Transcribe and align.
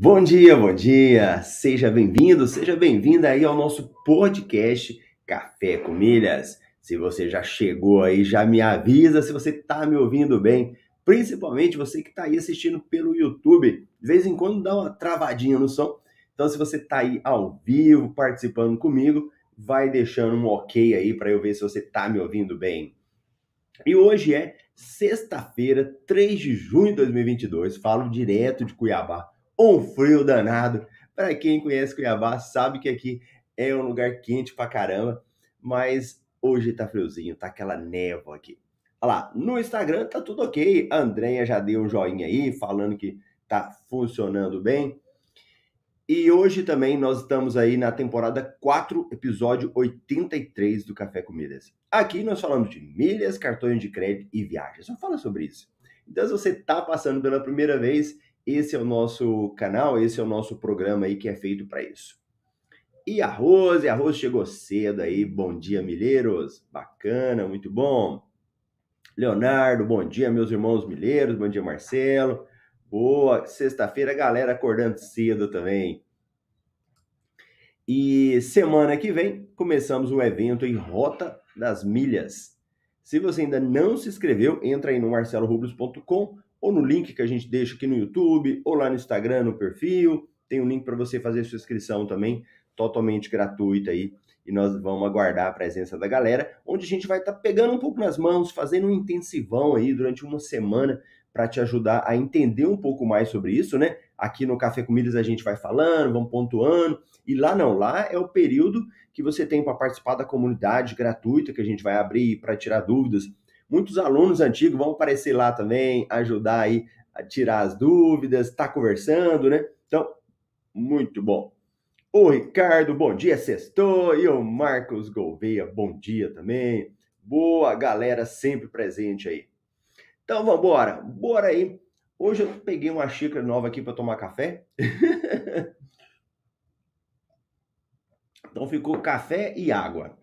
Bom 0.00 0.22
dia, 0.22 0.54
bom 0.54 0.72
dia! 0.72 1.42
Seja 1.42 1.90
bem-vindo, 1.90 2.46
seja 2.46 2.76
bem-vinda 2.76 3.30
aí 3.30 3.44
ao 3.44 3.56
nosso 3.56 3.92
podcast 4.04 4.96
Café 5.26 5.76
com 5.76 5.90
Milhas. 5.90 6.60
Se 6.80 6.96
você 6.96 7.28
já 7.28 7.42
chegou 7.42 8.04
aí, 8.04 8.22
já 8.22 8.46
me 8.46 8.60
avisa 8.60 9.20
se 9.20 9.32
você 9.32 9.50
está 9.50 9.84
me 9.84 9.96
ouvindo 9.96 10.40
bem, 10.40 10.76
principalmente 11.04 11.76
você 11.76 12.00
que 12.00 12.10
está 12.10 12.26
aí 12.26 12.38
assistindo 12.38 12.78
pelo 12.78 13.12
YouTube. 13.12 13.88
De 14.00 14.06
vez 14.06 14.24
em 14.24 14.36
quando 14.36 14.62
dá 14.62 14.72
uma 14.76 14.88
travadinha 14.88 15.58
no 15.58 15.68
som. 15.68 15.98
Então, 16.32 16.48
se 16.48 16.56
você 16.56 16.76
está 16.76 16.98
aí 16.98 17.20
ao 17.24 17.60
vivo, 17.66 18.14
participando 18.14 18.78
comigo, 18.78 19.32
vai 19.56 19.90
deixando 19.90 20.36
um 20.36 20.46
ok 20.46 20.94
aí 20.94 21.12
para 21.12 21.32
eu 21.32 21.42
ver 21.42 21.54
se 21.54 21.62
você 21.62 21.80
está 21.80 22.08
me 22.08 22.20
ouvindo 22.20 22.56
bem. 22.56 22.94
E 23.84 23.96
hoje 23.96 24.32
é 24.32 24.54
sexta-feira, 24.76 25.92
3 26.06 26.38
de 26.38 26.54
junho 26.54 26.90
de 26.90 26.98
2022, 26.98 27.78
falo 27.78 28.08
direto 28.08 28.64
de 28.64 28.74
Cuiabá 28.74 29.28
um 29.58 29.82
frio 29.82 30.24
danado. 30.24 30.86
Para 31.14 31.34
quem 31.34 31.60
conhece 31.60 31.94
Cuiabá, 31.94 32.38
sabe 32.38 32.78
que 32.78 32.88
aqui 32.88 33.20
é 33.56 33.74
um 33.74 33.82
lugar 33.82 34.20
quente 34.20 34.54
pra 34.54 34.68
caramba, 34.68 35.24
mas 35.60 36.22
hoje 36.40 36.72
tá 36.72 36.86
friozinho, 36.86 37.34
tá 37.34 37.48
aquela 37.48 37.76
névoa 37.76 38.36
aqui. 38.36 38.58
Olha 39.00 39.12
lá, 39.12 39.32
no 39.34 39.58
Instagram 39.58 40.06
tá 40.06 40.20
tudo 40.20 40.42
ok. 40.42 40.88
A 40.90 40.98
Andréia 40.98 41.44
já 41.44 41.58
deu 41.58 41.82
um 41.82 41.88
joinha 41.88 42.26
aí, 42.26 42.52
falando 42.52 42.96
que 42.96 43.18
tá 43.48 43.70
funcionando 43.88 44.60
bem. 44.60 45.00
E 46.08 46.30
hoje 46.30 46.62
também 46.62 46.96
nós 46.96 47.20
estamos 47.20 47.56
aí 47.56 47.76
na 47.76 47.92
temporada 47.92 48.56
4, 48.60 49.08
episódio 49.12 49.70
83 49.74 50.84
do 50.84 50.94
Café 50.94 51.20
com 51.20 51.32
Milhas. 51.32 51.72
Aqui 51.90 52.22
nós 52.22 52.40
falamos 52.40 52.70
de 52.70 52.80
milhas, 52.80 53.36
cartões 53.36 53.80
de 53.80 53.90
crédito 53.90 54.28
e 54.32 54.42
viagens. 54.42 54.86
Só 54.86 54.96
fala 54.96 55.18
sobre 55.18 55.44
isso. 55.44 55.68
Então, 56.08 56.24
se 56.24 56.32
você 56.32 56.54
tá 56.54 56.80
passando 56.80 57.20
pela 57.20 57.40
primeira 57.40 57.78
vez, 57.78 58.16
esse 58.50 58.74
é 58.74 58.78
o 58.78 58.84
nosso 58.84 59.50
canal, 59.50 60.00
esse 60.00 60.18
é 60.18 60.22
o 60.22 60.26
nosso 60.26 60.56
programa 60.56 61.04
aí 61.04 61.16
que 61.16 61.28
é 61.28 61.36
feito 61.36 61.66
para 61.66 61.82
isso. 61.82 62.18
E 63.06 63.20
a 63.20 63.26
Rose, 63.26 63.86
a 63.86 63.94
Rose 63.94 64.18
chegou 64.18 64.46
cedo 64.46 65.02
aí. 65.02 65.22
Bom 65.22 65.58
dia, 65.58 65.82
milheiros. 65.82 66.66
Bacana, 66.72 67.46
muito 67.46 67.70
bom. 67.70 68.26
Leonardo, 69.14 69.84
bom 69.84 70.02
dia, 70.02 70.30
meus 70.30 70.50
irmãos 70.50 70.88
milheiros. 70.88 71.36
Bom 71.36 71.46
dia, 71.46 71.62
Marcelo. 71.62 72.46
Boa, 72.90 73.44
sexta-feira, 73.44 74.14
galera 74.14 74.52
acordando 74.52 74.98
cedo 74.98 75.50
também. 75.50 76.02
E 77.86 78.40
semana 78.40 78.96
que 78.96 79.12
vem 79.12 79.46
começamos 79.54 80.10
o 80.10 80.22
evento 80.22 80.64
em 80.64 80.74
Rota 80.74 81.38
das 81.54 81.84
Milhas. 81.84 82.56
Se 83.02 83.18
você 83.18 83.42
ainda 83.42 83.60
não 83.60 83.94
se 83.96 84.08
inscreveu, 84.08 84.58
entra 84.62 84.90
aí 84.90 84.98
no 84.98 85.10
marcelorubles.com 85.10 86.38
ou 86.60 86.72
no 86.72 86.84
link 86.84 87.12
que 87.12 87.22
a 87.22 87.26
gente 87.26 87.48
deixa 87.48 87.74
aqui 87.74 87.86
no 87.86 87.96
YouTube, 87.96 88.60
ou 88.64 88.74
lá 88.74 88.88
no 88.88 88.96
Instagram, 88.96 89.44
no 89.44 89.58
perfil. 89.58 90.28
Tem 90.48 90.60
um 90.60 90.68
link 90.68 90.84
para 90.84 90.96
você 90.96 91.20
fazer 91.20 91.44
sua 91.44 91.56
inscrição 91.56 92.06
também, 92.06 92.44
totalmente 92.74 93.30
gratuita 93.30 93.90
aí. 93.90 94.12
E 94.46 94.52
nós 94.52 94.80
vamos 94.80 95.06
aguardar 95.06 95.48
a 95.48 95.52
presença 95.52 95.98
da 95.98 96.08
galera, 96.08 96.50
onde 96.66 96.84
a 96.84 96.88
gente 96.88 97.06
vai 97.06 97.18
estar 97.18 97.32
tá 97.32 97.38
pegando 97.38 97.74
um 97.74 97.78
pouco 97.78 98.00
nas 98.00 98.16
mãos, 98.16 98.50
fazendo 98.50 98.86
um 98.86 98.92
intensivão 98.92 99.76
aí 99.76 99.92
durante 99.92 100.24
uma 100.24 100.40
semana 100.40 101.00
para 101.32 101.46
te 101.46 101.60
ajudar 101.60 102.02
a 102.06 102.16
entender 102.16 102.66
um 102.66 102.76
pouco 102.76 103.04
mais 103.04 103.28
sobre 103.28 103.52
isso, 103.52 103.78
né? 103.78 103.96
Aqui 104.16 104.46
no 104.46 104.56
Café 104.56 104.82
Comidas 104.82 105.14
a 105.14 105.22
gente 105.22 105.44
vai 105.44 105.56
falando, 105.56 106.14
vamos 106.14 106.30
pontuando, 106.30 106.98
e 107.26 107.34
lá 107.34 107.54
não, 107.54 107.76
lá 107.76 108.08
é 108.10 108.18
o 108.18 108.26
período 108.26 108.84
que 109.12 109.22
você 109.22 109.44
tem 109.44 109.62
para 109.62 109.74
participar 109.74 110.14
da 110.14 110.24
comunidade 110.24 110.94
gratuita 110.94 111.52
que 111.52 111.60
a 111.60 111.64
gente 111.64 111.82
vai 111.82 111.94
abrir 111.94 112.40
para 112.40 112.56
tirar 112.56 112.80
dúvidas 112.80 113.24
Muitos 113.68 113.98
alunos 113.98 114.40
antigos 114.40 114.78
vão 114.78 114.92
aparecer 114.92 115.34
lá 115.34 115.52
também, 115.52 116.06
ajudar 116.08 116.60
aí 116.60 116.86
a 117.14 117.22
tirar 117.22 117.60
as 117.60 117.76
dúvidas, 117.76 118.54
tá 118.54 118.66
conversando, 118.66 119.50
né? 119.50 119.66
Então, 119.86 120.08
muito 120.72 121.22
bom. 121.22 121.52
O 122.10 122.30
Ricardo, 122.30 122.94
bom 122.94 123.14
dia, 123.14 123.36
sextou. 123.36 124.16
E 124.16 124.26
o 124.26 124.42
Marcos 124.42 125.10
Gouveia, 125.10 125.66
bom 125.66 125.98
dia 125.98 126.32
também. 126.32 126.94
Boa 127.22 127.74
galera 127.74 128.24
sempre 128.24 128.68
presente 128.68 129.28
aí. 129.28 129.46
Então, 130.24 130.44
vamos 130.44 130.60
embora. 130.60 131.02
Bora 131.02 131.48
aí. 131.48 131.78
Hoje 132.18 132.42
eu 132.42 132.48
peguei 132.60 132.90
uma 132.90 133.08
xícara 133.08 133.42
nova 133.42 133.68
aqui 133.68 133.82
para 133.82 133.92
tomar 133.92 134.16
café. 134.16 134.64
então 138.50 138.66
ficou 138.66 138.98
café 139.00 139.52
e 139.56 139.70
água. 139.70 140.16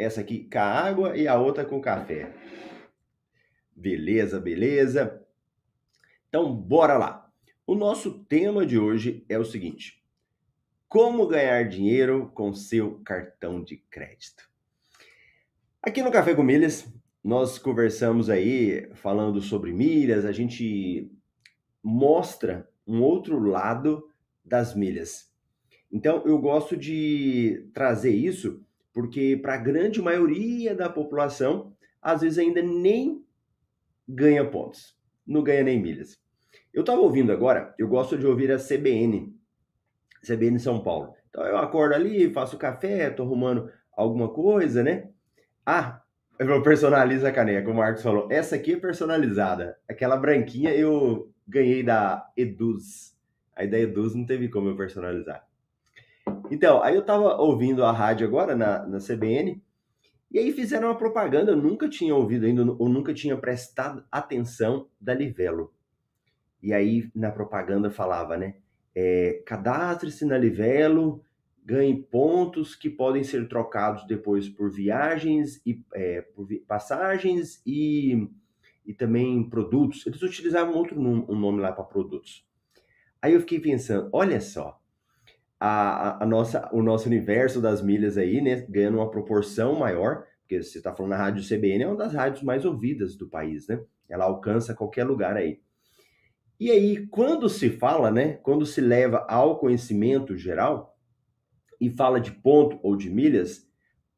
Essa 0.00 0.22
aqui 0.22 0.48
com 0.50 0.58
a 0.58 0.62
água 0.62 1.14
e 1.14 1.28
a 1.28 1.38
outra 1.38 1.62
com 1.62 1.78
café. 1.78 2.32
Beleza, 3.76 4.40
beleza? 4.40 5.22
Então, 6.26 6.56
bora 6.56 6.96
lá. 6.96 7.30
O 7.66 7.74
nosso 7.74 8.24
tema 8.24 8.64
de 8.64 8.78
hoje 8.78 9.26
é 9.28 9.38
o 9.38 9.44
seguinte: 9.44 10.02
Como 10.88 11.26
ganhar 11.26 11.68
dinheiro 11.68 12.30
com 12.34 12.54
seu 12.54 12.98
cartão 13.04 13.62
de 13.62 13.76
crédito? 13.90 14.48
Aqui 15.82 16.02
no 16.02 16.10
Café 16.10 16.34
com 16.34 16.42
Milhas, 16.42 16.90
nós 17.22 17.58
conversamos 17.58 18.30
aí 18.30 18.90
falando 18.94 19.42
sobre 19.42 19.70
milhas, 19.70 20.24
a 20.24 20.32
gente 20.32 21.12
mostra 21.82 22.66
um 22.86 23.02
outro 23.02 23.38
lado 23.38 24.08
das 24.42 24.74
milhas. 24.74 25.30
Então, 25.92 26.22
eu 26.24 26.38
gosto 26.38 26.74
de 26.74 27.68
trazer 27.74 28.14
isso 28.14 28.64
porque 28.92 29.38
para 29.40 29.54
a 29.54 29.58
grande 29.58 30.00
maioria 30.00 30.74
da 30.74 30.88
população, 30.88 31.74
às 32.00 32.20
vezes 32.20 32.38
ainda 32.38 32.62
nem 32.62 33.24
ganha 34.08 34.44
pontos, 34.44 34.96
não 35.26 35.42
ganha 35.42 35.62
nem 35.62 35.80
milhas. 35.80 36.18
Eu 36.72 36.80
estava 36.80 37.00
ouvindo 37.00 37.32
agora, 37.32 37.74
eu 37.78 37.88
gosto 37.88 38.16
de 38.16 38.26
ouvir 38.26 38.50
a 38.50 38.58
CBN, 38.58 39.34
CBN 40.24 40.58
São 40.58 40.82
Paulo. 40.82 41.14
Então 41.28 41.44
eu 41.44 41.58
acordo 41.58 41.94
ali, 41.94 42.32
faço 42.32 42.58
café, 42.58 43.08
estou 43.08 43.26
arrumando 43.26 43.70
alguma 43.92 44.28
coisa, 44.28 44.82
né? 44.82 45.10
Ah, 45.64 46.02
eu 46.38 46.62
personalizo 46.62 47.26
a 47.26 47.32
caneca, 47.32 47.70
o 47.70 47.74
Marcos 47.74 48.02
falou. 48.02 48.26
Essa 48.30 48.56
aqui 48.56 48.72
é 48.72 48.76
personalizada. 48.80 49.76
Aquela 49.88 50.16
branquinha 50.16 50.74
eu 50.74 51.30
ganhei 51.46 51.82
da 51.82 52.26
Eduz. 52.36 53.16
Aí 53.54 53.68
da 53.68 53.78
Eduz 53.78 54.14
não 54.14 54.24
teve 54.24 54.48
como 54.48 54.68
eu 54.68 54.76
personalizar. 54.76 55.46
Então, 56.50 56.82
aí 56.82 56.96
eu 56.96 57.04
tava 57.04 57.36
ouvindo 57.36 57.84
a 57.84 57.92
rádio 57.92 58.26
agora 58.26 58.56
na, 58.56 58.84
na 58.84 58.98
CBN, 58.98 59.62
e 60.30 60.38
aí 60.38 60.52
fizeram 60.52 60.88
uma 60.88 60.98
propaganda, 60.98 61.52
eu 61.52 61.56
nunca 61.56 61.88
tinha 61.88 62.14
ouvido 62.14 62.44
ainda, 62.44 62.62
ou 62.62 62.88
nunca 62.88 63.14
tinha 63.14 63.36
prestado 63.36 64.04
atenção 64.10 64.88
da 65.00 65.14
Livelo. 65.14 65.72
E 66.62 66.72
aí 66.72 67.10
na 67.14 67.30
propaganda 67.30 67.90
falava, 67.90 68.36
né? 68.36 68.56
É, 68.94 69.42
Cadastre-se 69.46 70.24
na 70.24 70.36
Livelo, 70.36 71.22
ganhe 71.64 72.02
pontos 72.02 72.74
que 72.74 72.90
podem 72.90 73.22
ser 73.22 73.48
trocados 73.48 74.06
depois 74.06 74.48
por 74.48 74.72
viagens 74.72 75.60
e 75.64 75.84
é, 75.94 76.20
por 76.20 76.44
vi 76.46 76.58
passagens 76.58 77.62
e, 77.64 78.28
e 78.84 78.92
também 78.92 79.48
produtos. 79.48 80.06
Eles 80.06 80.22
utilizavam 80.22 80.74
outro 80.74 81.00
um 81.00 81.38
nome 81.38 81.60
lá 81.60 81.72
para 81.72 81.84
produtos. 81.84 82.44
Aí 83.22 83.34
eu 83.34 83.40
fiquei 83.40 83.60
pensando, 83.60 84.08
olha 84.12 84.40
só, 84.40 84.79
a, 85.60 86.24
a, 86.24 86.26
nossa, 86.26 86.70
o 86.72 86.82
nosso 86.82 87.06
universo 87.06 87.60
das 87.60 87.82
milhas 87.82 88.16
aí, 88.16 88.40
né, 88.40 88.64
ganhando 88.66 88.96
uma 88.96 89.10
proporção 89.10 89.78
maior, 89.78 90.24
porque 90.40 90.62
você 90.62 90.78
está 90.78 90.94
falando 90.94 91.10
na 91.10 91.18
rádio 91.18 91.46
CBN, 91.46 91.84
é 91.84 91.86
uma 91.86 91.96
das 91.96 92.14
rádios 92.14 92.42
mais 92.42 92.64
ouvidas 92.64 93.14
do 93.14 93.28
país, 93.28 93.68
né? 93.68 93.78
Ela 94.08 94.24
alcança 94.24 94.74
qualquer 94.74 95.04
lugar 95.04 95.36
aí. 95.36 95.60
E 96.58 96.70
aí, 96.70 97.06
quando 97.06 97.48
se 97.48 97.70
fala, 97.70 98.10
né, 98.10 98.34
quando 98.42 98.64
se 98.66 98.80
leva 98.80 99.24
ao 99.28 99.58
conhecimento 99.58 100.36
geral 100.36 100.96
e 101.80 101.90
fala 101.90 102.20
de 102.20 102.32
ponto 102.32 102.80
ou 102.82 102.96
de 102.96 103.10
milhas, 103.10 103.68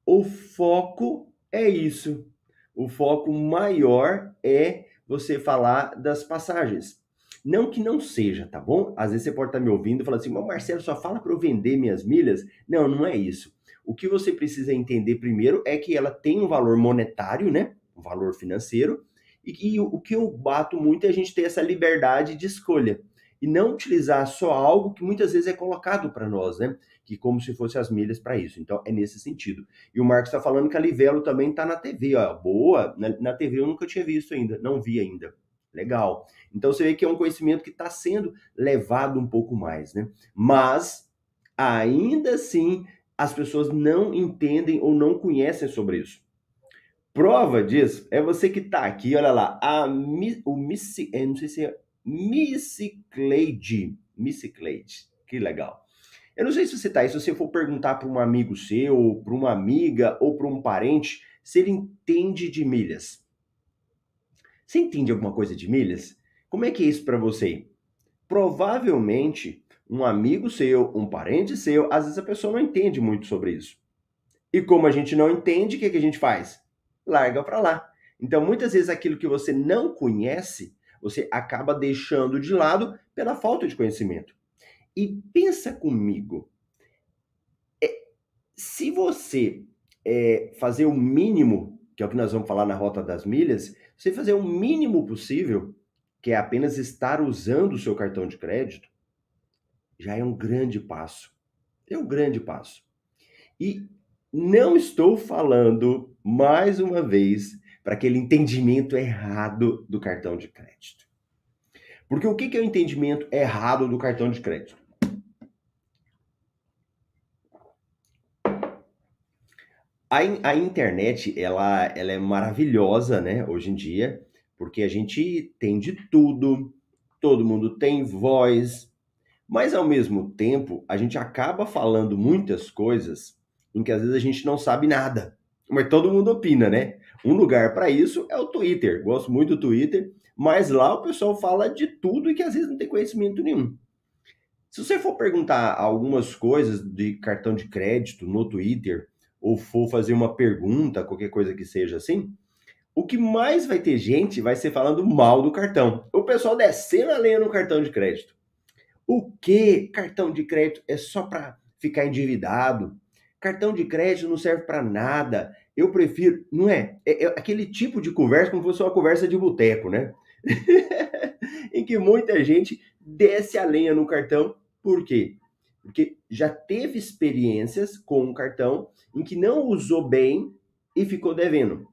o 0.06 0.24
foco 0.24 1.32
é 1.50 1.68
isso. 1.68 2.26
O 2.74 2.88
foco 2.88 3.32
maior 3.32 4.34
é 4.42 4.86
você 5.06 5.38
falar 5.38 5.94
das 5.96 6.24
passagens. 6.24 7.01
Não 7.44 7.70
que 7.70 7.82
não 7.82 7.98
seja, 7.98 8.46
tá 8.46 8.60
bom? 8.60 8.94
Às 8.96 9.10
vezes 9.10 9.24
você 9.24 9.32
pode 9.32 9.48
estar 9.48 9.58
me 9.58 9.68
ouvindo 9.68 10.02
e 10.02 10.04
falar 10.04 10.18
assim, 10.18 10.30
mas 10.30 10.46
Marcelo, 10.46 10.80
só 10.80 11.00
fala 11.00 11.18
para 11.18 11.32
eu 11.32 11.38
vender 11.38 11.76
minhas 11.76 12.04
milhas. 12.04 12.44
Não, 12.68 12.86
não 12.86 13.04
é 13.04 13.16
isso. 13.16 13.52
O 13.84 13.94
que 13.94 14.06
você 14.06 14.32
precisa 14.32 14.72
entender 14.72 15.16
primeiro 15.16 15.62
é 15.66 15.76
que 15.76 15.96
ela 15.96 16.10
tem 16.10 16.40
um 16.40 16.46
valor 16.46 16.76
monetário, 16.76 17.50
né? 17.50 17.74
Um 17.96 18.02
valor 18.02 18.32
financeiro. 18.34 19.04
E, 19.44 19.74
e 19.74 19.80
o 19.80 20.00
que 20.00 20.14
eu 20.14 20.30
bato 20.30 20.80
muito 20.80 21.04
é 21.04 21.08
a 21.08 21.12
gente 21.12 21.34
ter 21.34 21.42
essa 21.42 21.60
liberdade 21.60 22.36
de 22.36 22.46
escolha. 22.46 23.00
E 23.40 23.46
não 23.48 23.72
utilizar 23.72 24.24
só 24.28 24.52
algo 24.52 24.94
que 24.94 25.02
muitas 25.02 25.32
vezes 25.32 25.48
é 25.48 25.52
colocado 25.52 26.12
para 26.12 26.28
nós, 26.28 26.60
né? 26.60 26.76
Que 27.04 27.16
como 27.16 27.40
se 27.40 27.52
fosse 27.54 27.76
as 27.76 27.90
milhas 27.90 28.20
para 28.20 28.36
isso. 28.36 28.60
Então 28.60 28.80
é 28.86 28.92
nesse 28.92 29.18
sentido. 29.18 29.66
E 29.92 30.00
o 30.00 30.04
Marcos 30.04 30.28
está 30.28 30.40
falando 30.40 30.68
que 30.68 30.76
a 30.76 30.80
Livelo 30.80 31.22
também 31.22 31.50
está 31.50 31.66
na 31.66 31.74
TV, 31.74 32.14
ó. 32.14 32.34
Boa. 32.34 32.94
Na, 32.96 33.08
na 33.18 33.32
TV 33.32 33.58
eu 33.58 33.66
nunca 33.66 33.84
tinha 33.84 34.04
visto 34.04 34.32
ainda, 34.32 34.60
não 34.60 34.80
vi 34.80 35.00
ainda. 35.00 35.34
Legal. 35.72 36.26
Então 36.54 36.72
você 36.72 36.84
vê 36.84 36.94
que 36.94 37.04
é 37.04 37.08
um 37.08 37.16
conhecimento 37.16 37.64
que 37.64 37.70
está 37.70 37.88
sendo 37.88 38.34
levado 38.56 39.18
um 39.18 39.26
pouco 39.26 39.56
mais, 39.56 39.94
né? 39.94 40.08
Mas 40.34 41.10
ainda 41.56 42.34
assim 42.34 42.86
as 43.16 43.32
pessoas 43.32 43.68
não 43.68 44.12
entendem 44.12 44.80
ou 44.80 44.94
não 44.94 45.18
conhecem 45.18 45.68
sobre 45.68 45.98
isso. 45.98 46.22
Prova 47.12 47.62
disso 47.62 48.08
é 48.10 48.22
você 48.22 48.48
que 48.48 48.58
está 48.58 48.86
aqui, 48.86 49.14
olha 49.14 49.30
lá, 49.30 49.60
a, 49.62 49.84
o 49.84 50.56
Missy, 50.56 51.10
é, 51.12 51.26
não 51.26 51.36
sei 51.36 51.48
se 51.48 51.64
é 51.64 51.78
Missy 52.04 53.04
Cleide, 53.10 53.96
Missy 54.16 54.48
Cleide, 54.48 55.06
que 55.26 55.38
legal. 55.38 55.84
Eu 56.34 56.46
não 56.46 56.52
sei 56.52 56.66
se 56.66 56.76
você 56.76 56.88
está 56.88 57.00
aí, 57.00 57.08
se 57.08 57.20
você 57.20 57.34
for 57.34 57.48
perguntar 57.48 57.96
para 57.96 58.08
um 58.08 58.18
amigo 58.18 58.56
seu, 58.56 59.20
para 59.22 59.34
uma 59.34 59.52
amiga 59.52 60.16
ou 60.20 60.36
para 60.36 60.46
um 60.46 60.62
parente, 60.62 61.22
se 61.44 61.58
ele 61.58 61.70
entende 61.70 62.50
de 62.50 62.64
milhas. 62.64 63.21
Você 64.72 64.78
entende 64.78 65.12
alguma 65.12 65.34
coisa 65.34 65.54
de 65.54 65.70
milhas? 65.70 66.18
Como 66.48 66.64
é 66.64 66.70
que 66.70 66.82
é 66.82 66.86
isso 66.86 67.04
para 67.04 67.18
você? 67.18 67.66
Provavelmente, 68.26 69.62
um 69.86 70.02
amigo 70.02 70.48
seu, 70.48 70.90
um 70.96 71.06
parente 71.06 71.58
seu, 71.58 71.92
às 71.92 72.04
vezes 72.04 72.18
a 72.18 72.22
pessoa 72.22 72.54
não 72.54 72.58
entende 72.58 72.98
muito 72.98 73.26
sobre 73.26 73.50
isso. 73.52 73.76
E 74.50 74.62
como 74.62 74.86
a 74.86 74.90
gente 74.90 75.14
não 75.14 75.30
entende, 75.30 75.76
o 75.76 75.78
que, 75.78 75.90
que 75.90 75.96
a 75.98 76.00
gente 76.00 76.18
faz? 76.18 76.58
Larga 77.06 77.44
para 77.44 77.60
lá. 77.60 77.92
Então, 78.18 78.42
muitas 78.42 78.72
vezes 78.72 78.88
aquilo 78.88 79.18
que 79.18 79.28
você 79.28 79.52
não 79.52 79.94
conhece, 79.94 80.74
você 81.02 81.28
acaba 81.30 81.74
deixando 81.74 82.40
de 82.40 82.54
lado 82.54 82.98
pela 83.14 83.36
falta 83.36 83.68
de 83.68 83.76
conhecimento. 83.76 84.34
E 84.96 85.20
pensa 85.34 85.74
comigo, 85.74 86.50
é, 87.78 88.04
se 88.56 88.90
você 88.90 89.66
é, 90.02 90.54
fazer 90.58 90.86
o 90.86 90.94
mínimo, 90.94 91.78
que 91.94 92.02
é 92.02 92.06
o 92.06 92.08
que 92.08 92.16
nós 92.16 92.32
vamos 92.32 92.48
falar 92.48 92.64
na 92.64 92.74
Rota 92.74 93.02
das 93.02 93.26
Milhas, 93.26 93.76
você 94.02 94.10
fazer 94.10 94.32
o 94.32 94.42
mínimo 94.42 95.06
possível, 95.06 95.76
que 96.20 96.32
é 96.32 96.36
apenas 96.36 96.76
estar 96.76 97.20
usando 97.20 97.74
o 97.74 97.78
seu 97.78 97.94
cartão 97.94 98.26
de 98.26 98.36
crédito, 98.36 98.88
já 99.96 100.16
é 100.16 100.24
um 100.24 100.34
grande 100.34 100.80
passo. 100.80 101.32
É 101.88 101.96
um 101.96 102.04
grande 102.04 102.40
passo. 102.40 102.82
E 103.60 103.88
não 104.32 104.76
estou 104.76 105.16
falando, 105.16 106.16
mais 106.24 106.80
uma 106.80 107.00
vez, 107.00 107.56
para 107.84 107.94
aquele 107.94 108.18
entendimento 108.18 108.96
errado 108.96 109.86
do 109.88 110.00
cartão 110.00 110.36
de 110.36 110.48
crédito. 110.48 111.06
Porque 112.08 112.26
o 112.26 112.34
que 112.34 112.56
é 112.56 112.60
o 112.60 112.64
entendimento 112.64 113.28
errado 113.30 113.86
do 113.86 113.98
cartão 113.98 114.32
de 114.32 114.40
crédito? 114.40 114.81
A, 120.12 120.18
a 120.50 120.54
internet, 120.54 121.40
ela, 121.40 121.86
ela 121.86 122.12
é 122.12 122.18
maravilhosa, 122.18 123.18
né, 123.18 123.46
hoje 123.46 123.70
em 123.70 123.74
dia, 123.74 124.22
porque 124.58 124.82
a 124.82 124.88
gente 124.88 125.54
tem 125.58 125.78
de 125.78 125.94
tudo, 126.10 126.70
todo 127.18 127.46
mundo 127.46 127.78
tem 127.78 128.04
voz, 128.04 128.92
mas 129.48 129.72
ao 129.72 129.88
mesmo 129.88 130.28
tempo, 130.32 130.84
a 130.86 130.98
gente 130.98 131.16
acaba 131.16 131.64
falando 131.64 132.18
muitas 132.18 132.70
coisas 132.70 133.38
em 133.74 133.82
que 133.82 133.90
às 133.90 134.02
vezes 134.02 134.14
a 134.14 134.18
gente 134.18 134.44
não 134.44 134.58
sabe 134.58 134.86
nada. 134.86 135.34
Mas 135.66 135.88
todo 135.88 136.12
mundo 136.12 136.30
opina, 136.30 136.68
né? 136.68 136.98
Um 137.24 137.32
lugar 137.32 137.72
para 137.72 137.88
isso 137.88 138.26
é 138.28 138.36
o 138.36 138.48
Twitter. 138.48 139.02
Gosto 139.02 139.32
muito 139.32 139.56
do 139.56 139.60
Twitter, 139.62 140.12
mas 140.36 140.68
lá 140.68 140.92
o 140.92 141.00
pessoal 141.00 141.40
fala 141.40 141.70
de 141.70 141.86
tudo 141.86 142.30
e 142.30 142.34
que 142.34 142.42
às 142.42 142.52
vezes 142.52 142.68
não 142.68 142.76
tem 142.76 142.86
conhecimento 142.86 143.42
nenhum. 143.42 143.74
Se 144.70 144.84
você 144.84 144.98
for 144.98 145.16
perguntar 145.16 145.72
algumas 145.72 146.34
coisas 146.34 146.82
de 146.82 147.14
cartão 147.14 147.54
de 147.54 147.66
crédito 147.66 148.26
no 148.26 148.46
Twitter, 148.46 149.08
ou 149.42 149.56
for 149.56 149.90
fazer 149.90 150.12
uma 150.12 150.34
pergunta, 150.36 151.02
qualquer 151.02 151.28
coisa 151.28 151.52
que 151.52 151.64
seja 151.64 151.96
assim, 151.96 152.32
o 152.94 153.04
que 153.04 153.18
mais 153.18 153.66
vai 153.66 153.80
ter 153.80 153.98
gente 153.98 154.40
vai 154.40 154.54
ser 154.54 154.70
falando 154.70 155.04
mal 155.04 155.42
do 155.42 155.50
cartão. 155.50 156.06
O 156.12 156.22
pessoal 156.22 156.56
descendo 156.56 157.10
a 157.10 157.18
lenha 157.18 157.40
no 157.40 157.50
cartão 157.50 157.82
de 157.82 157.90
crédito. 157.90 158.36
O 159.06 159.32
que 159.40 159.88
cartão 159.88 160.30
de 160.30 160.44
crédito 160.44 160.82
é 160.86 160.96
só 160.96 161.24
para 161.24 161.58
ficar 161.78 162.06
endividado? 162.06 162.96
Cartão 163.40 163.72
de 163.72 163.84
crédito 163.84 164.28
não 164.28 164.36
serve 164.36 164.62
para 164.62 164.82
nada. 164.82 165.56
Eu 165.76 165.90
prefiro, 165.90 166.44
não 166.52 166.68
é? 166.68 166.98
é? 167.04 167.24
é? 167.24 167.26
aquele 167.28 167.66
tipo 167.66 168.00
de 168.00 168.12
conversa 168.12 168.50
como 168.50 168.62
se 168.62 168.68
fosse 168.68 168.82
uma 168.82 168.94
conversa 168.94 169.26
de 169.26 169.36
boteco, 169.36 169.90
né? 169.90 170.12
em 171.72 171.84
que 171.84 171.98
muita 171.98 172.44
gente 172.44 172.80
desce 173.00 173.58
a 173.58 173.64
lenha 173.64 173.94
no 173.94 174.06
cartão. 174.06 174.54
Por 174.82 175.04
quê? 175.04 175.36
Porque 175.82 176.16
já 176.30 176.48
teve 176.48 176.98
experiências 176.98 177.98
com 177.98 178.22
um 178.22 178.34
cartão 178.34 178.88
em 179.14 179.22
que 179.22 179.34
não 179.34 179.66
usou 179.66 180.08
bem 180.08 180.54
e 180.94 181.04
ficou 181.04 181.34
devendo. 181.34 181.88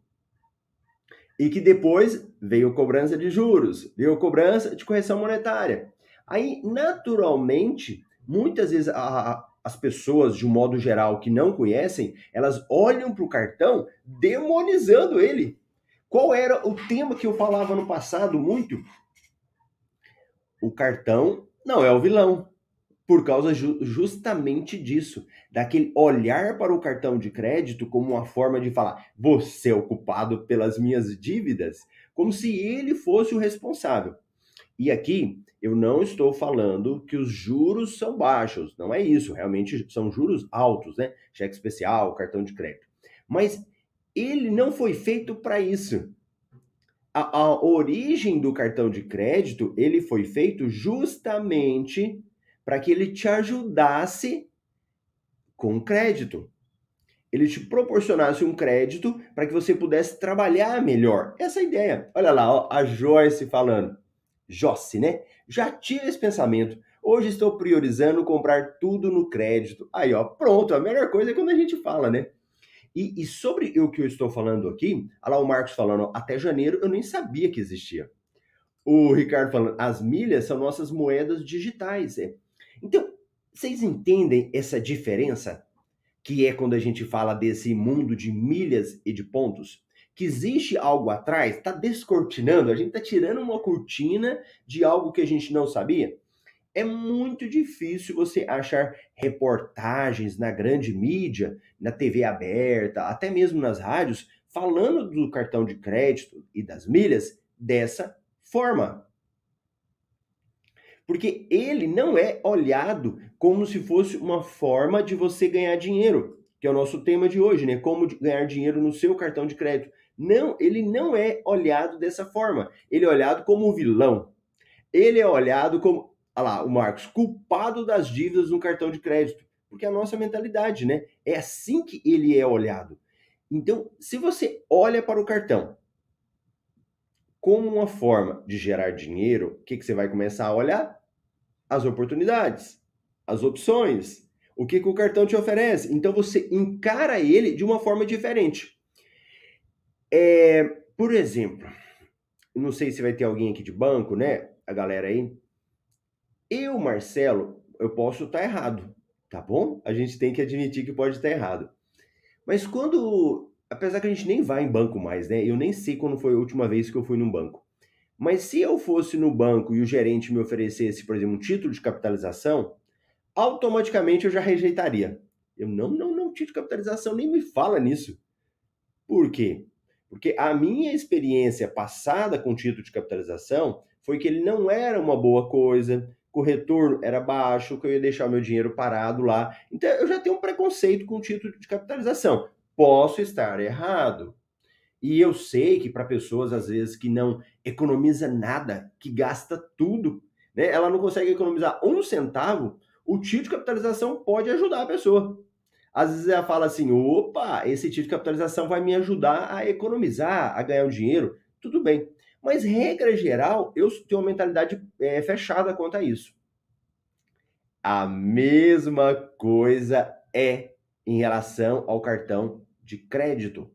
E 1.40 1.50
que 1.50 1.60
depois 1.60 2.28
veio 2.42 2.74
cobrança 2.74 3.18
de 3.18 3.30
juros, 3.30 3.92
veio 3.96 4.18
cobrança 4.18 4.76
de 4.76 4.86
correção 4.86 5.20
monetária. 5.20 5.92
Aí, 6.28 6.62
naturalmente, 6.64 8.06
muitas 8.28 8.72
vezes 8.72 8.90
a, 8.90 9.32
a, 9.32 9.50
as 9.64 9.76
pessoas, 9.76 10.38
de 10.38 10.46
um 10.46 10.50
modo 10.50 10.78
geral, 10.78 11.20
que 11.20 11.30
não 11.30 11.54
conhecem, 11.54 12.14
elas 12.34 12.64
olham 12.70 13.14
para 13.16 13.24
o 13.24 13.30
cartão 13.30 13.88
demonizando 14.06 15.20
ele. 15.20 15.58
Qual 16.08 16.34
era 16.34 16.68
o 16.68 16.76
tema 16.88 17.16
que 17.16 17.26
eu 17.26 17.36
falava 17.36 17.76
no 17.76 17.88
passado 17.88 18.38
muito? 18.38 18.78
O 20.62 20.72
cartão 20.72 21.48
não 21.66 21.84
é 21.86 21.92
o 21.92 22.02
vilão 22.02 22.50
por 23.10 23.26
causa 23.26 23.56
ju 23.56 23.80
justamente 23.82 24.78
disso, 24.78 25.26
daquele 25.52 25.92
olhar 25.96 26.60
para 26.60 26.72
o 26.72 26.80
cartão 26.80 27.18
de 27.18 27.32
crédito 27.32 27.88
como 27.88 28.12
uma 28.12 28.24
forma 28.24 28.62
de 28.62 28.70
falar, 28.70 29.04
você 29.18 29.72
é 29.72 29.74
o 29.74 29.82
culpado 29.82 30.46
pelas 30.46 30.78
minhas 30.78 31.20
dívidas, 31.20 31.88
como 32.14 32.32
se 32.32 32.56
ele 32.56 32.94
fosse 32.94 33.34
o 33.34 33.40
responsável. 33.40 34.14
E 34.78 34.92
aqui 34.92 35.42
eu 35.60 35.76
não 35.76 36.04
estou 36.04 36.32
falando 36.32 37.02
que 37.02 37.18
os 37.18 37.32
juros 37.32 37.98
são 37.98 38.16
baixos, 38.16 38.76
não 38.78 38.94
é 38.94 39.02
isso, 39.02 39.34
realmente 39.34 39.92
são 39.92 40.12
juros 40.12 40.48
altos, 40.52 40.96
né? 40.96 41.12
Cheque 41.34 41.56
especial, 41.56 42.14
cartão 42.14 42.44
de 42.44 42.54
crédito. 42.54 42.86
Mas 43.28 43.60
ele 44.16 44.52
não 44.52 44.72
foi 44.72 44.94
feito 44.94 45.34
para 45.34 45.60
isso. 45.60 46.14
A, 47.12 47.40
a 47.40 47.66
origem 47.66 48.40
do 48.40 48.54
cartão 48.54 48.88
de 48.88 49.02
crédito, 49.02 49.74
ele 49.76 50.00
foi 50.00 50.26
feito 50.26 50.70
justamente 50.70 52.24
para 52.70 52.80
que 52.80 52.92
ele 52.92 53.12
te 53.12 53.28
ajudasse 53.28 54.48
com 55.56 55.84
crédito. 55.84 56.52
Ele 57.32 57.48
te 57.48 57.62
proporcionasse 57.62 58.46
um 58.46 58.56
crédito 58.56 59.20
para 59.34 59.48
que 59.48 59.54
você 59.54 59.74
pudesse 59.74 60.20
trabalhar 60.20 60.80
melhor. 60.80 61.34
Essa 61.40 61.62
é 61.62 61.64
a 61.64 61.66
ideia. 61.66 62.12
Olha 62.14 62.32
lá, 62.32 62.54
ó, 62.54 62.70
a 62.72 62.86
Joyce 62.86 63.48
falando. 63.48 63.98
Joyce, 64.48 65.00
né? 65.00 65.24
Já 65.48 65.72
tive 65.72 66.06
esse 66.06 66.20
pensamento. 66.20 66.78
Hoje 67.02 67.30
estou 67.30 67.58
priorizando 67.58 68.24
comprar 68.24 68.78
tudo 68.78 69.10
no 69.10 69.32
crédito. 69.32 69.90
Aí, 69.92 70.14
ó, 70.14 70.24
pronto. 70.24 70.76
A 70.76 70.80
melhor 70.80 71.10
coisa 71.10 71.32
é 71.32 71.34
quando 71.34 71.50
a 71.50 71.56
gente 71.56 71.76
fala, 71.78 72.12
né? 72.12 72.28
E, 72.96 73.20
e 73.20 73.26
sobre 73.26 73.80
o 73.80 73.90
que 73.90 74.04
eu 74.04 74.06
estou 74.06 74.30
falando 74.30 74.70
aqui, 74.70 75.10
olha 75.26 75.38
lá 75.38 75.42
o 75.42 75.48
Marcos 75.48 75.74
falando, 75.74 76.12
até 76.14 76.38
janeiro 76.38 76.78
eu 76.84 76.88
nem 76.88 77.02
sabia 77.02 77.50
que 77.50 77.60
existia. 77.60 78.12
O 78.86 79.12
Ricardo 79.12 79.52
falando, 79.52 79.76
as 79.80 80.04
milhas 80.04 80.46
são 80.46 80.60
nossas 80.60 80.92
moedas 80.92 81.44
digitais. 81.44 82.20
É. 82.20 82.36
Então, 82.82 83.10
vocês 83.54 83.84
entendem 83.84 84.50
essa 84.54 84.80
diferença? 84.80 85.66
Que 86.24 86.46
é 86.46 86.54
quando 86.54 86.74
a 86.74 86.80
gente 86.80 87.04
fala 87.06 87.34
desse 87.34 87.74
mundo 87.74 88.16
de 88.16 88.32
milhas 88.32 89.02
e 89.06 89.12
de 89.12 89.24
pontos? 89.24 89.84
Que 90.16 90.26
existe 90.26 90.78
algo 90.78 91.10
atrás, 91.10 91.58
está 91.58 91.72
descortinando, 91.72 92.72
a 92.72 92.76
gente 92.76 92.88
está 92.88 93.02
tirando 93.02 93.42
uma 93.42 93.60
cortina 93.60 94.40
de 94.66 94.84
algo 94.84 95.12
que 95.12 95.22
a 95.22 95.28
gente 95.28 95.52
não 95.54 95.66
sabia. 95.66 96.18
É 96.74 96.84
muito 96.84 97.50
difícil 97.50 98.16
você 98.16 98.46
achar 98.48 98.96
reportagens 99.16 100.38
na 100.38 100.52
grande 100.52 100.94
mídia, 100.94 101.58
na 101.80 101.92
TV 101.92 102.24
aberta, 102.24 103.04
até 103.08 103.30
mesmo 103.30 103.60
nas 103.60 103.80
rádios, 103.80 104.28
falando 104.48 105.10
do 105.10 105.32
cartão 105.32 105.66
de 105.66 105.76
crédito 105.76 106.46
e 106.54 106.62
das 106.62 106.88
milhas 106.88 107.40
dessa 107.58 108.16
forma. 108.44 109.09
Porque 111.10 111.48
ele 111.50 111.88
não 111.88 112.16
é 112.20 112.40
olhado 112.44 113.20
como 113.40 113.66
se 113.66 113.80
fosse 113.80 114.16
uma 114.16 114.44
forma 114.44 115.02
de 115.02 115.16
você 115.16 115.48
ganhar 115.48 115.76
dinheiro, 115.76 116.38
que 116.62 116.68
é 116.68 116.70
o 116.70 116.74
nosso 116.74 117.04
tema 117.04 117.28
de 117.28 117.42
hoje, 117.42 117.66
né? 117.66 117.78
Como 117.78 118.08
ganhar 118.22 118.46
dinheiro 118.46 118.80
no 118.80 118.94
seu 118.94 119.16
cartão 119.16 119.48
de 119.48 119.56
crédito. 119.56 119.92
Não, 120.16 120.56
ele 120.60 120.84
não 120.84 121.16
é 121.16 121.42
olhado 121.44 121.98
dessa 121.98 122.28
forma. 122.28 122.70
Ele 122.92 123.06
é 123.06 123.08
olhado 123.08 123.44
como 123.44 123.68
um 123.68 123.74
vilão. 123.74 124.32
Ele 124.94 125.20
é 125.20 125.26
olhado 125.26 125.80
como, 125.80 126.14
olha 126.36 126.44
lá, 126.44 126.64
o 126.64 126.70
Marcos, 126.70 127.08
culpado 127.08 127.88
das 127.88 128.08
dívidas 128.08 128.52
no 128.52 128.60
cartão 128.60 128.92
de 128.92 129.00
crédito. 129.00 129.44
Porque 129.68 129.86
é 129.86 129.90
a 129.90 129.92
nossa 129.92 130.16
mentalidade, 130.16 130.86
né? 130.86 131.06
É 131.26 131.38
assim 131.38 131.84
que 131.84 132.04
ele 132.06 132.38
é 132.38 132.46
olhado. 132.46 133.00
Então, 133.50 133.90
se 134.00 134.20
você 134.20 134.64
olha 134.70 135.02
para 135.02 135.20
o 135.20 135.26
cartão 135.26 135.76
como 137.42 137.68
uma 137.68 137.88
forma 137.88 138.44
de 138.46 138.60
gerar 138.60 138.92
dinheiro, 138.92 139.58
o 139.60 139.64
que, 139.64 139.76
que 139.76 139.84
você 139.84 139.96
vai 139.96 140.08
começar 140.08 140.46
a 140.46 140.56
olhar? 140.56 140.99
As 141.70 141.86
oportunidades, 141.86 142.82
as 143.28 143.44
opções, 143.44 144.28
o 144.56 144.66
que, 144.66 144.80
que 144.80 144.90
o 144.90 144.94
cartão 144.94 145.26
te 145.26 145.36
oferece. 145.36 145.94
Então 145.94 146.12
você 146.12 146.50
encara 146.52 147.20
ele 147.20 147.54
de 147.54 147.64
uma 147.64 147.80
forma 147.80 148.06
diferente. 148.06 148.78
É, 150.12 150.64
por 150.98 151.14
exemplo, 151.14 151.66
não 152.56 152.72
sei 152.72 152.92
se 152.92 153.02
vai 153.02 153.14
ter 153.14 153.24
alguém 153.24 153.52
aqui 153.52 153.64
de 153.64 153.72
banco, 153.72 154.16
né? 154.16 154.50
A 154.66 154.74
galera 154.74 155.08
aí. 155.08 155.32
Eu, 156.50 156.80
Marcelo, 156.80 157.64
eu 157.80 157.92
posso 157.92 158.26
estar 158.26 158.44
errado, 158.44 158.94
tá 159.30 159.40
bom? 159.40 159.82
A 159.86 159.94
gente 159.94 160.18
tem 160.18 160.34
que 160.34 160.42
admitir 160.42 160.84
que 160.84 160.92
pode 160.92 161.18
estar 161.18 161.30
errado. 161.30 161.70
Mas 162.46 162.66
quando, 162.66 163.54
apesar 163.70 164.02
que 164.02 164.08
a 164.08 164.14
gente 164.14 164.28
nem 164.28 164.42
vai 164.42 164.64
em 164.64 164.72
banco 164.72 165.00
mais, 165.00 165.30
né? 165.30 165.44
Eu 165.46 165.56
nem 165.56 165.72
sei 165.72 165.96
quando 165.96 166.18
foi 166.18 166.34
a 166.34 166.38
última 166.38 166.68
vez 166.68 166.90
que 166.90 166.98
eu 166.98 167.04
fui 167.04 167.18
num 167.18 167.32
banco. 167.32 167.64
Mas 168.20 168.42
se 168.42 168.60
eu 168.60 168.78
fosse 168.78 169.16
no 169.16 169.34
banco 169.34 169.74
e 169.74 169.80
o 169.80 169.86
gerente 169.86 170.34
me 170.34 170.40
oferecesse, 170.40 171.06
por 171.06 171.16
exemplo, 171.16 171.36
um 171.36 171.40
título 171.40 171.74
de 171.74 171.80
capitalização, 171.80 172.76
automaticamente 173.34 174.26
eu 174.26 174.32
já 174.32 174.42
rejeitaria. 174.42 175.22
Eu 175.58 175.70
não, 175.70 175.90
não, 175.90 176.14
não, 176.14 176.34
título 176.34 176.48
de 176.48 176.54
capitalização 176.54 177.16
nem 177.16 177.32
me 177.32 177.42
fala 177.42 177.80
nisso. 177.80 178.20
Por 179.08 179.32
quê? 179.32 179.66
Porque 180.10 180.36
a 180.38 180.54
minha 180.54 180.94
experiência 180.94 181.66
passada 181.66 182.38
com 182.38 182.54
título 182.54 182.84
de 182.84 182.92
capitalização 182.92 183.84
foi 184.02 184.20
que 184.20 184.28
ele 184.28 184.42
não 184.42 184.70
era 184.70 185.00
uma 185.00 185.16
boa 185.16 185.48
coisa, 185.48 186.14
que 186.34 186.40
o 186.40 186.44
retorno 186.44 187.00
era 187.02 187.22
baixo, 187.22 187.80
que 187.80 187.88
eu 187.88 187.94
ia 187.94 188.02
deixar 188.02 188.28
meu 188.28 188.42
dinheiro 188.42 188.76
parado 188.76 189.24
lá. 189.24 189.56
Então 189.72 189.90
eu 189.92 190.08
já 190.08 190.20
tenho 190.20 190.36
um 190.36 190.42
preconceito 190.42 191.06
com 191.06 191.22
título 191.22 191.58
de 191.58 191.68
capitalização. 191.70 192.50
Posso 192.76 193.22
estar 193.22 193.62
errado, 193.62 194.36
e 195.02 195.20
eu 195.20 195.34
sei 195.34 195.80
que 195.80 195.90
para 195.90 196.06
pessoas, 196.06 196.52
às 196.52 196.68
vezes, 196.68 196.96
que 196.96 197.10
não 197.10 197.42
economiza 197.64 198.28
nada, 198.28 198.92
que 199.00 199.10
gasta 199.10 199.58
tudo, 199.78 200.22
né? 200.54 200.68
Ela 200.68 200.90
não 200.90 201.00
consegue 201.00 201.32
economizar 201.32 201.80
um 201.84 202.04
centavo, 202.04 202.80
o 203.06 203.20
título 203.20 203.44
de 203.44 203.50
capitalização 203.50 204.24
pode 204.24 204.50
ajudar 204.50 204.84
a 204.84 204.86
pessoa. 204.86 205.44
Às 205.94 206.12
vezes 206.12 206.28
ela 206.28 206.46
fala 206.46 206.66
assim: 206.66 206.92
opa, 206.92 207.68
esse 207.68 207.90
título 207.90 208.04
de 208.04 208.10
capitalização 208.10 208.68
vai 208.68 208.82
me 208.82 208.94
ajudar 208.96 209.54
a 209.54 209.68
economizar, 209.68 210.58
a 210.58 210.62
ganhar 210.62 210.86
um 210.86 210.90
dinheiro. 210.90 211.38
Tudo 211.60 211.82
bem. 211.82 212.08
Mas, 212.42 212.64
regra 212.64 213.16
geral, 213.18 213.74
eu 213.76 213.90
tenho 214.06 214.22
uma 214.22 214.28
mentalidade 214.28 214.82
é, 215.00 215.22
fechada 215.22 215.74
quanto 215.74 215.98
a 215.98 216.04
isso. 216.04 216.34
A 217.82 218.06
mesma 218.06 219.16
coisa 219.38 220.14
é 220.34 220.74
em 221.06 221.18
relação 221.18 221.84
ao 221.88 222.02
cartão 222.02 222.62
de 222.84 222.98
crédito. 222.98 223.70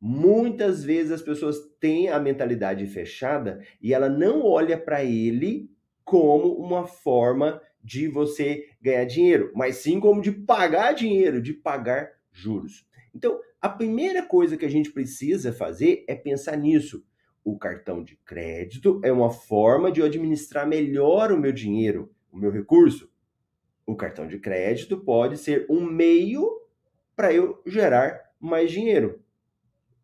Muitas 0.00 0.84
vezes 0.84 1.10
as 1.10 1.22
pessoas 1.22 1.58
têm 1.80 2.08
a 2.08 2.20
mentalidade 2.20 2.86
fechada 2.86 3.60
e 3.82 3.92
ela 3.92 4.08
não 4.08 4.44
olha 4.44 4.78
para 4.78 5.04
ele 5.04 5.70
como 6.04 6.54
uma 6.54 6.86
forma 6.86 7.60
de 7.82 8.08
você 8.08 8.68
ganhar 8.80 9.04
dinheiro, 9.04 9.52
mas 9.54 9.76
sim 9.76 9.98
como 9.98 10.20
de 10.20 10.30
pagar 10.30 10.92
dinheiro, 10.92 11.40
de 11.40 11.52
pagar 11.52 12.10
juros. 12.30 12.86
Então, 13.14 13.40
a 13.60 13.68
primeira 13.68 14.22
coisa 14.22 14.56
que 14.56 14.64
a 14.64 14.70
gente 14.70 14.92
precisa 14.92 15.52
fazer 15.52 16.04
é 16.06 16.14
pensar 16.14 16.56
nisso. 16.56 17.04
O 17.44 17.58
cartão 17.58 18.04
de 18.04 18.16
crédito 18.24 19.00
é 19.02 19.10
uma 19.10 19.30
forma 19.30 19.90
de 19.90 20.00
eu 20.00 20.06
administrar 20.06 20.66
melhor 20.66 21.32
o 21.32 21.40
meu 21.40 21.50
dinheiro, 21.50 22.12
o 22.30 22.36
meu 22.36 22.50
recurso. 22.50 23.10
O 23.86 23.96
cartão 23.96 24.28
de 24.28 24.38
crédito 24.38 24.98
pode 24.98 25.38
ser 25.38 25.66
um 25.68 25.84
meio 25.84 26.46
para 27.16 27.32
eu 27.32 27.60
gerar 27.66 28.20
mais 28.38 28.70
dinheiro. 28.70 29.20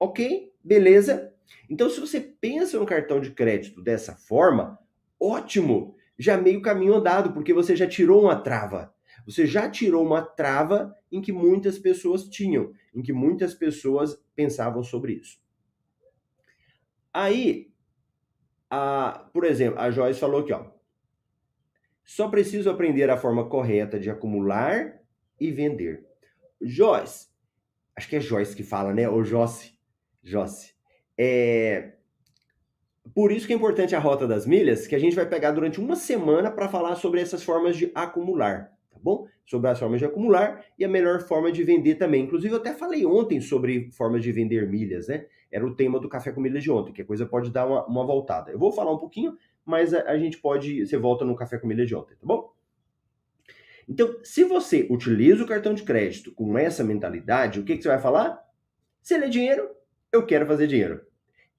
Ok, 0.04 0.52
beleza. 0.62 1.32
Então, 1.66 1.88
se 1.88 1.98
você 1.98 2.20
pensa 2.20 2.78
no 2.78 2.84
cartão 2.84 3.18
de 3.22 3.30
crédito 3.30 3.82
dessa 3.82 4.14
forma, 4.14 4.78
ótimo, 5.18 5.96
já 6.18 6.36
meio 6.36 6.60
caminho 6.60 6.92
andado, 6.92 7.32
porque 7.32 7.54
você 7.54 7.74
já 7.74 7.88
tirou 7.88 8.24
uma 8.24 8.36
trava. 8.36 8.94
Você 9.24 9.46
já 9.46 9.66
tirou 9.70 10.04
uma 10.04 10.20
trava 10.20 10.94
em 11.10 11.22
que 11.22 11.32
muitas 11.32 11.78
pessoas 11.78 12.28
tinham, 12.28 12.74
em 12.94 13.00
que 13.00 13.14
muitas 13.14 13.54
pessoas 13.54 14.22
pensavam 14.36 14.82
sobre 14.82 15.14
isso. 15.14 15.40
Aí, 17.10 17.72
a, 18.68 19.30
por 19.32 19.44
exemplo, 19.44 19.80
a 19.80 19.90
Joyce 19.90 20.20
falou 20.20 20.42
aqui, 20.42 20.52
ó. 20.52 20.66
Só 22.04 22.28
preciso 22.28 22.68
aprender 22.68 23.08
a 23.08 23.16
forma 23.16 23.48
correta 23.48 23.98
de 23.98 24.10
acumular 24.10 25.00
e 25.40 25.50
vender. 25.50 26.06
Joyce, 26.60 27.28
acho 27.96 28.06
que 28.06 28.16
é 28.16 28.20
Joyce 28.20 28.54
que 28.54 28.62
fala, 28.62 28.92
né? 28.92 29.08
Ou 29.08 29.24
Joyce. 29.24 29.73
Jossi. 30.24 30.74
É... 31.16 31.92
Por 33.14 33.30
isso 33.30 33.46
que 33.46 33.52
é 33.52 33.56
importante 33.56 33.94
a 33.94 34.00
rota 34.00 34.26
das 34.26 34.46
milhas, 34.46 34.86
que 34.86 34.94
a 34.94 34.98
gente 34.98 35.14
vai 35.14 35.28
pegar 35.28 35.52
durante 35.52 35.78
uma 35.78 35.94
semana 35.94 36.50
para 36.50 36.68
falar 36.68 36.96
sobre 36.96 37.20
essas 37.20 37.44
formas 37.44 37.76
de 37.76 37.92
acumular, 37.94 38.72
tá 38.90 38.98
bom? 39.00 39.28
Sobre 39.44 39.70
as 39.70 39.78
formas 39.78 40.00
de 40.00 40.06
acumular 40.06 40.64
e 40.78 40.84
a 40.84 40.88
melhor 40.88 41.20
forma 41.20 41.52
de 41.52 41.62
vender 41.62 41.96
também. 41.96 42.24
Inclusive, 42.24 42.54
eu 42.54 42.58
até 42.58 42.72
falei 42.72 43.04
ontem 43.04 43.40
sobre 43.40 43.90
formas 43.92 44.22
de 44.22 44.32
vender 44.32 44.68
milhas, 44.68 45.06
né? 45.06 45.26
Era 45.52 45.64
o 45.64 45.76
tema 45.76 46.00
do 46.00 46.08
Café 46.08 46.32
com 46.32 46.40
Milhas 46.40 46.64
de 46.64 46.70
ontem, 46.70 46.92
que 46.92 47.02
a 47.02 47.04
coisa 47.04 47.26
pode 47.26 47.50
dar 47.50 47.66
uma, 47.66 47.86
uma 47.86 48.04
voltada. 48.04 48.50
Eu 48.50 48.58
vou 48.58 48.72
falar 48.72 48.92
um 48.92 48.98
pouquinho, 48.98 49.36
mas 49.64 49.94
a, 49.94 50.10
a 50.10 50.18
gente 50.18 50.38
pode. 50.38 50.84
Você 50.84 50.96
volta 50.96 51.24
no 51.24 51.36
Café 51.36 51.58
com 51.58 51.68
Milhas 51.68 51.86
de 51.86 51.94
ontem, 51.94 52.16
tá 52.16 52.26
bom? 52.26 52.52
Então, 53.88 54.18
se 54.24 54.44
você 54.44 54.86
utiliza 54.90 55.44
o 55.44 55.46
cartão 55.46 55.74
de 55.74 55.82
crédito 55.82 56.32
com 56.32 56.58
essa 56.58 56.82
mentalidade, 56.82 57.60
o 57.60 57.64
que, 57.64 57.76
que 57.76 57.82
você 57.82 57.88
vai 57.88 58.00
falar? 58.00 58.42
Se 59.02 59.14
ele 59.14 59.26
é 59.26 59.28
dinheiro, 59.28 59.68
eu 60.14 60.24
quero 60.24 60.46
fazer 60.46 60.66
dinheiro. 60.66 61.00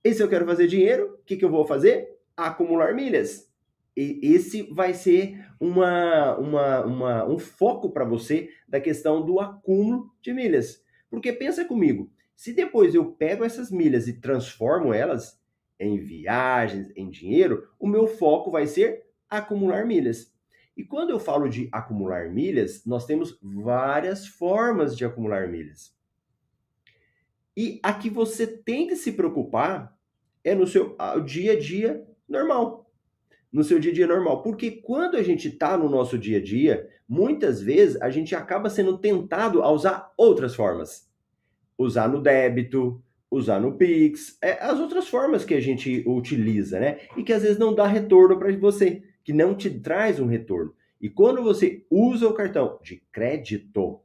E 0.04 0.14
se 0.14 0.22
eu 0.22 0.30
quero 0.30 0.46
fazer 0.46 0.68
dinheiro, 0.68 1.18
o 1.20 1.24
que, 1.26 1.36
que 1.36 1.44
eu 1.44 1.50
vou 1.50 1.66
fazer? 1.66 2.18
Acumular 2.38 2.94
milhas. 2.94 3.52
E 3.98 4.20
esse 4.22 4.64
vai 4.74 4.94
ser 4.94 5.46
uma, 5.60 6.38
uma, 6.38 6.86
uma 6.86 7.26
um 7.26 7.40
foco 7.40 7.92
para 7.92 8.04
você 8.04 8.50
da 8.68 8.80
questão 8.80 9.26
do 9.26 9.40
acúmulo 9.40 10.12
de 10.22 10.34
milhas. 10.34 10.84
Porque 11.10 11.32
pensa 11.32 11.64
comigo, 11.64 12.12
se 12.36 12.54
depois 12.54 12.94
eu 12.94 13.06
pego 13.14 13.44
essas 13.44 13.72
milhas 13.72 14.08
e 14.08 14.20
transformo 14.20 14.94
elas 14.94 15.40
em 15.80 15.98
viagens, 15.98 16.92
em 16.96 17.10
dinheiro, 17.10 17.68
o 17.80 17.88
meu 17.88 18.06
foco 18.06 18.52
vai 18.52 18.68
ser 18.68 19.06
acumular 19.30 19.86
milhas. 19.86 20.34
E 20.76 20.84
quando 20.84 21.10
eu 21.10 21.20
falo 21.20 21.48
de 21.48 21.70
acumular 21.72 22.30
milhas, 22.30 22.86
nós 22.86 23.06
temos 23.06 23.40
várias 23.42 24.28
formas 24.28 24.96
de 24.96 25.06
acumular 25.06 25.48
milhas. 25.48 25.95
E 27.56 27.80
a 27.82 27.94
que 27.94 28.10
você 28.10 28.46
tem 28.46 28.88
que 28.88 28.96
se 28.96 29.12
preocupar 29.14 29.96
é 30.44 30.54
no 30.54 30.68
seu 30.68 30.96
dia 31.26 31.54
a 31.54 31.60
dia 31.60 32.06
normal. 32.28 32.92
No 33.52 33.64
seu 33.64 33.80
dia 33.80 33.92
a 33.92 33.96
dia 33.96 34.08
normal. 34.08 34.44
Porque 34.44 34.72
quando 34.72 35.16
a 35.16 35.24
gente 35.24 35.48
está 35.48 35.78
no 35.78 35.90
nosso 35.90 36.18
dia 36.18 36.38
a 36.38 36.42
dia, 36.42 36.90
muitas 37.08 37.62
vezes 37.62 38.02
a 38.02 38.10
gente 38.10 38.36
acaba 38.36 38.70
sendo 38.70 38.98
tentado 38.98 39.64
a 39.64 39.72
usar 39.72 40.14
outras 40.18 40.54
formas. 40.54 41.10
Usar 41.78 42.10
no 42.10 42.22
débito, 42.22 43.02
usar 43.30 43.60
no 43.60 43.74
Pix, 43.78 44.38
é, 44.42 44.64
as 44.64 44.80
outras 44.80 45.08
formas 45.08 45.44
que 45.44 45.54
a 45.54 45.62
gente 45.62 46.04
utiliza, 46.06 46.80
né? 46.80 47.00
E 47.18 47.24
que 47.24 47.34
às 47.34 47.44
vezes 47.44 47.58
não 47.58 47.74
dá 47.74 47.88
retorno 47.88 48.38
para 48.38 48.56
você, 48.58 49.04
que 49.24 49.34
não 49.34 49.56
te 49.56 49.70
traz 49.70 50.20
um 50.20 50.28
retorno. 50.28 50.74
E 51.02 51.10
quando 51.10 51.44
você 51.44 51.86
usa 51.90 52.28
o 52.28 52.34
cartão 52.34 52.80
de 52.82 53.02
crédito, 53.12 54.00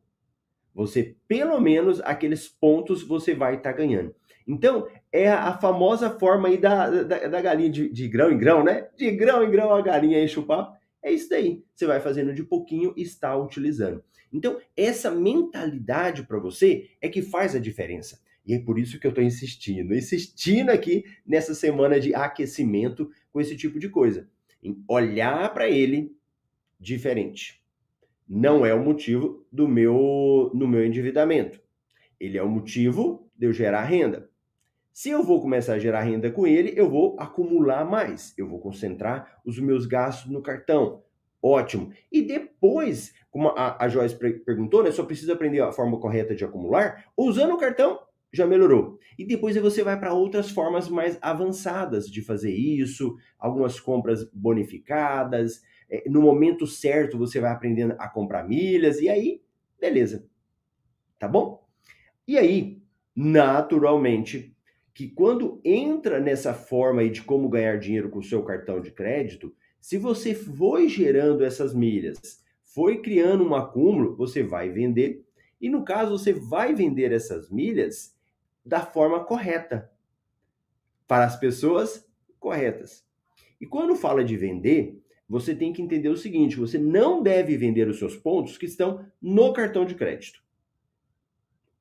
você, 0.75 1.17
pelo 1.27 1.61
menos, 1.61 2.01
aqueles 2.01 2.49
pontos 2.49 3.03
você 3.03 3.35
vai 3.35 3.57
estar 3.57 3.73
tá 3.73 3.77
ganhando. 3.77 4.15
Então, 4.47 4.89
é 5.13 5.29
a 5.31 5.57
famosa 5.59 6.11
forma 6.11 6.49
aí 6.49 6.59
da, 6.59 7.03
da, 7.05 7.29
da 7.29 7.41
galinha 7.41 7.71
de, 7.71 7.89
de, 7.89 8.09
grão 8.09 8.31
em 8.31 8.39
grão, 8.39 8.65
né? 8.65 8.89
De 8.97 9.11
grão 9.11 9.45
em 9.45 9.51
grão 9.51 9.73
a 9.73 9.81
galinha 9.83 10.23
enche 10.23 10.39
o 10.39 10.47
papo. 10.47 10.77
É 11.03 11.13
isso 11.13 11.29
daí. 11.29 11.63
Você 11.75 11.87
vai 11.87 12.01
fazendo 12.01 12.35
de 12.35 12.43
pouquinho 12.43 12.93
e 12.97 13.03
está 13.03 13.37
utilizando. 13.37 14.03
Então, 14.33 14.59
essa 14.77 15.11
mentalidade 15.11 16.25
para 16.25 16.39
você 16.39 16.89
é 17.01 17.09
que 17.09 17.23
faz 17.23 17.55
a 17.55 17.61
diferença. 17.61 18.21
E 18.47 18.55
é 18.55 18.59
por 18.59 18.79
isso 18.79 18.99
que 18.99 19.07
eu 19.07 19.11
estou 19.11 19.23
insistindo, 19.23 19.95
insistindo 19.95 20.71
aqui 20.71 21.05
nessa 21.27 21.55
semana 21.55 22.01
de 22.01 22.15
aquecimento 22.15 23.11
com 23.33 23.41
esse 23.41 23.57
tipo 23.57 23.79
de 23.79 23.89
coisa. 23.89 24.29
Em 24.63 24.83
olhar 24.89 25.53
para 25.53 25.69
ele 25.69 26.17
diferente 26.79 27.60
não 28.31 28.65
é 28.65 28.73
o 28.73 28.85
motivo 28.85 29.45
do 29.51 29.67
meu 29.67 30.53
no 30.55 30.69
meu 30.69 30.87
endividamento. 30.87 31.61
Ele 32.21 32.39
é 32.39 32.43
o 32.43 32.49
motivo 32.49 33.29
de 33.37 33.47
eu 33.47 33.53
gerar 33.53 33.83
renda. 33.83 34.31
Se 34.93 35.11
eu 35.11 35.25
vou 35.25 35.41
começar 35.41 35.75
a 35.75 35.79
gerar 35.81 36.03
renda 36.03 36.31
com 36.31 36.47
ele, 36.47 36.73
eu 36.77 36.89
vou 36.89 37.17
acumular 37.19 37.85
mais, 37.85 38.33
eu 38.39 38.47
vou 38.49 38.61
concentrar 38.61 39.41
os 39.45 39.59
meus 39.59 39.85
gastos 39.85 40.31
no 40.31 40.41
cartão. 40.43 41.03
Ótimo. 41.43 41.91
E 42.13 42.23
depois, 42.23 43.13
como 43.31 43.49
a, 43.49 43.85
a 43.85 43.89
Joyce 43.89 44.17
perguntou, 44.45 44.85
né, 44.85 44.93
só 44.93 45.03
precisa 45.03 45.33
aprender 45.33 45.61
a 45.61 45.73
forma 45.73 45.99
correta 45.99 46.35
de 46.35 46.45
acumular. 46.45 47.07
Usando 47.17 47.55
o 47.55 47.59
cartão, 47.59 47.99
já 48.33 48.47
melhorou. 48.47 48.99
E 49.19 49.25
depois 49.25 49.57
você 49.57 49.83
vai 49.83 49.99
para 49.99 50.13
outras 50.13 50.51
formas 50.51 50.89
mais 50.89 51.19
avançadas 51.21 52.07
de 52.07 52.23
fazer 52.23 52.53
isso, 52.53 53.17
algumas 53.39 53.81
compras 53.81 54.25
bonificadas. 54.33 55.63
É, 55.91 56.09
no 56.09 56.23
momento 56.23 56.67
certo, 56.67 57.19
você 57.19 57.41
vai 57.41 57.51
aprendendo 57.51 57.95
a 57.99 58.09
comprar 58.09 58.47
milhas, 58.47 59.01
e 59.01 59.09
aí, 59.09 59.43
beleza. 59.79 60.27
Tá 61.19 61.27
bom? 61.27 61.67
E 62.27 62.39
aí, 62.39 62.81
naturalmente, 63.15 64.57
que 64.95 65.09
quando 65.09 65.61
entra 65.65 66.21
nessa 66.21 66.55
forma 66.55 67.01
aí 67.01 67.11
de 67.11 67.23
como 67.23 67.49
ganhar 67.49 67.79
dinheiro 67.79 68.09
com 68.09 68.21
o 68.21 68.25
seu 68.25 68.43
cartão 68.43 68.81
de 68.81 68.91
crédito, 68.91 69.55
se 69.81 69.97
você 69.97 70.35
foi 70.35 70.89
gerando 70.89 71.43
essas 71.43 71.75
milhas, 71.75 72.43
foi 72.63 73.01
criando 73.01 73.45
um 73.45 73.55
acúmulo, 73.55 74.15
você 74.17 74.43
vai 74.43 74.71
vender. 74.71 75.27
E 75.61 75.69
no 75.69 75.85
caso, 75.85 76.17
você 76.17 76.33
vai 76.33 76.75
vender 76.75 77.13
essas 77.13 77.51
milhas 77.51 78.17
da 78.65 78.81
forma 78.81 79.25
correta, 79.25 79.91
para 81.09 81.25
as 81.25 81.37
pessoas 81.37 82.07
corretas. 82.39 83.05
E 83.61 83.67
quando 83.67 83.97
fala 83.97 84.23
de 84.23 84.37
vender, 84.37 85.00
você 85.31 85.55
tem 85.55 85.73
que 85.73 85.81
entender 85.81 86.09
o 86.09 86.17
seguinte: 86.17 86.57
você 86.57 86.77
não 86.77 87.23
deve 87.23 87.57
vender 87.57 87.87
os 87.87 88.01
seus 88.01 88.17
pontos 88.17 88.59
que 88.59 88.67
estão 88.67 89.07
no 89.23 89.53
cartão 89.53 89.85
de 89.87 89.95
crédito. 89.95 90.43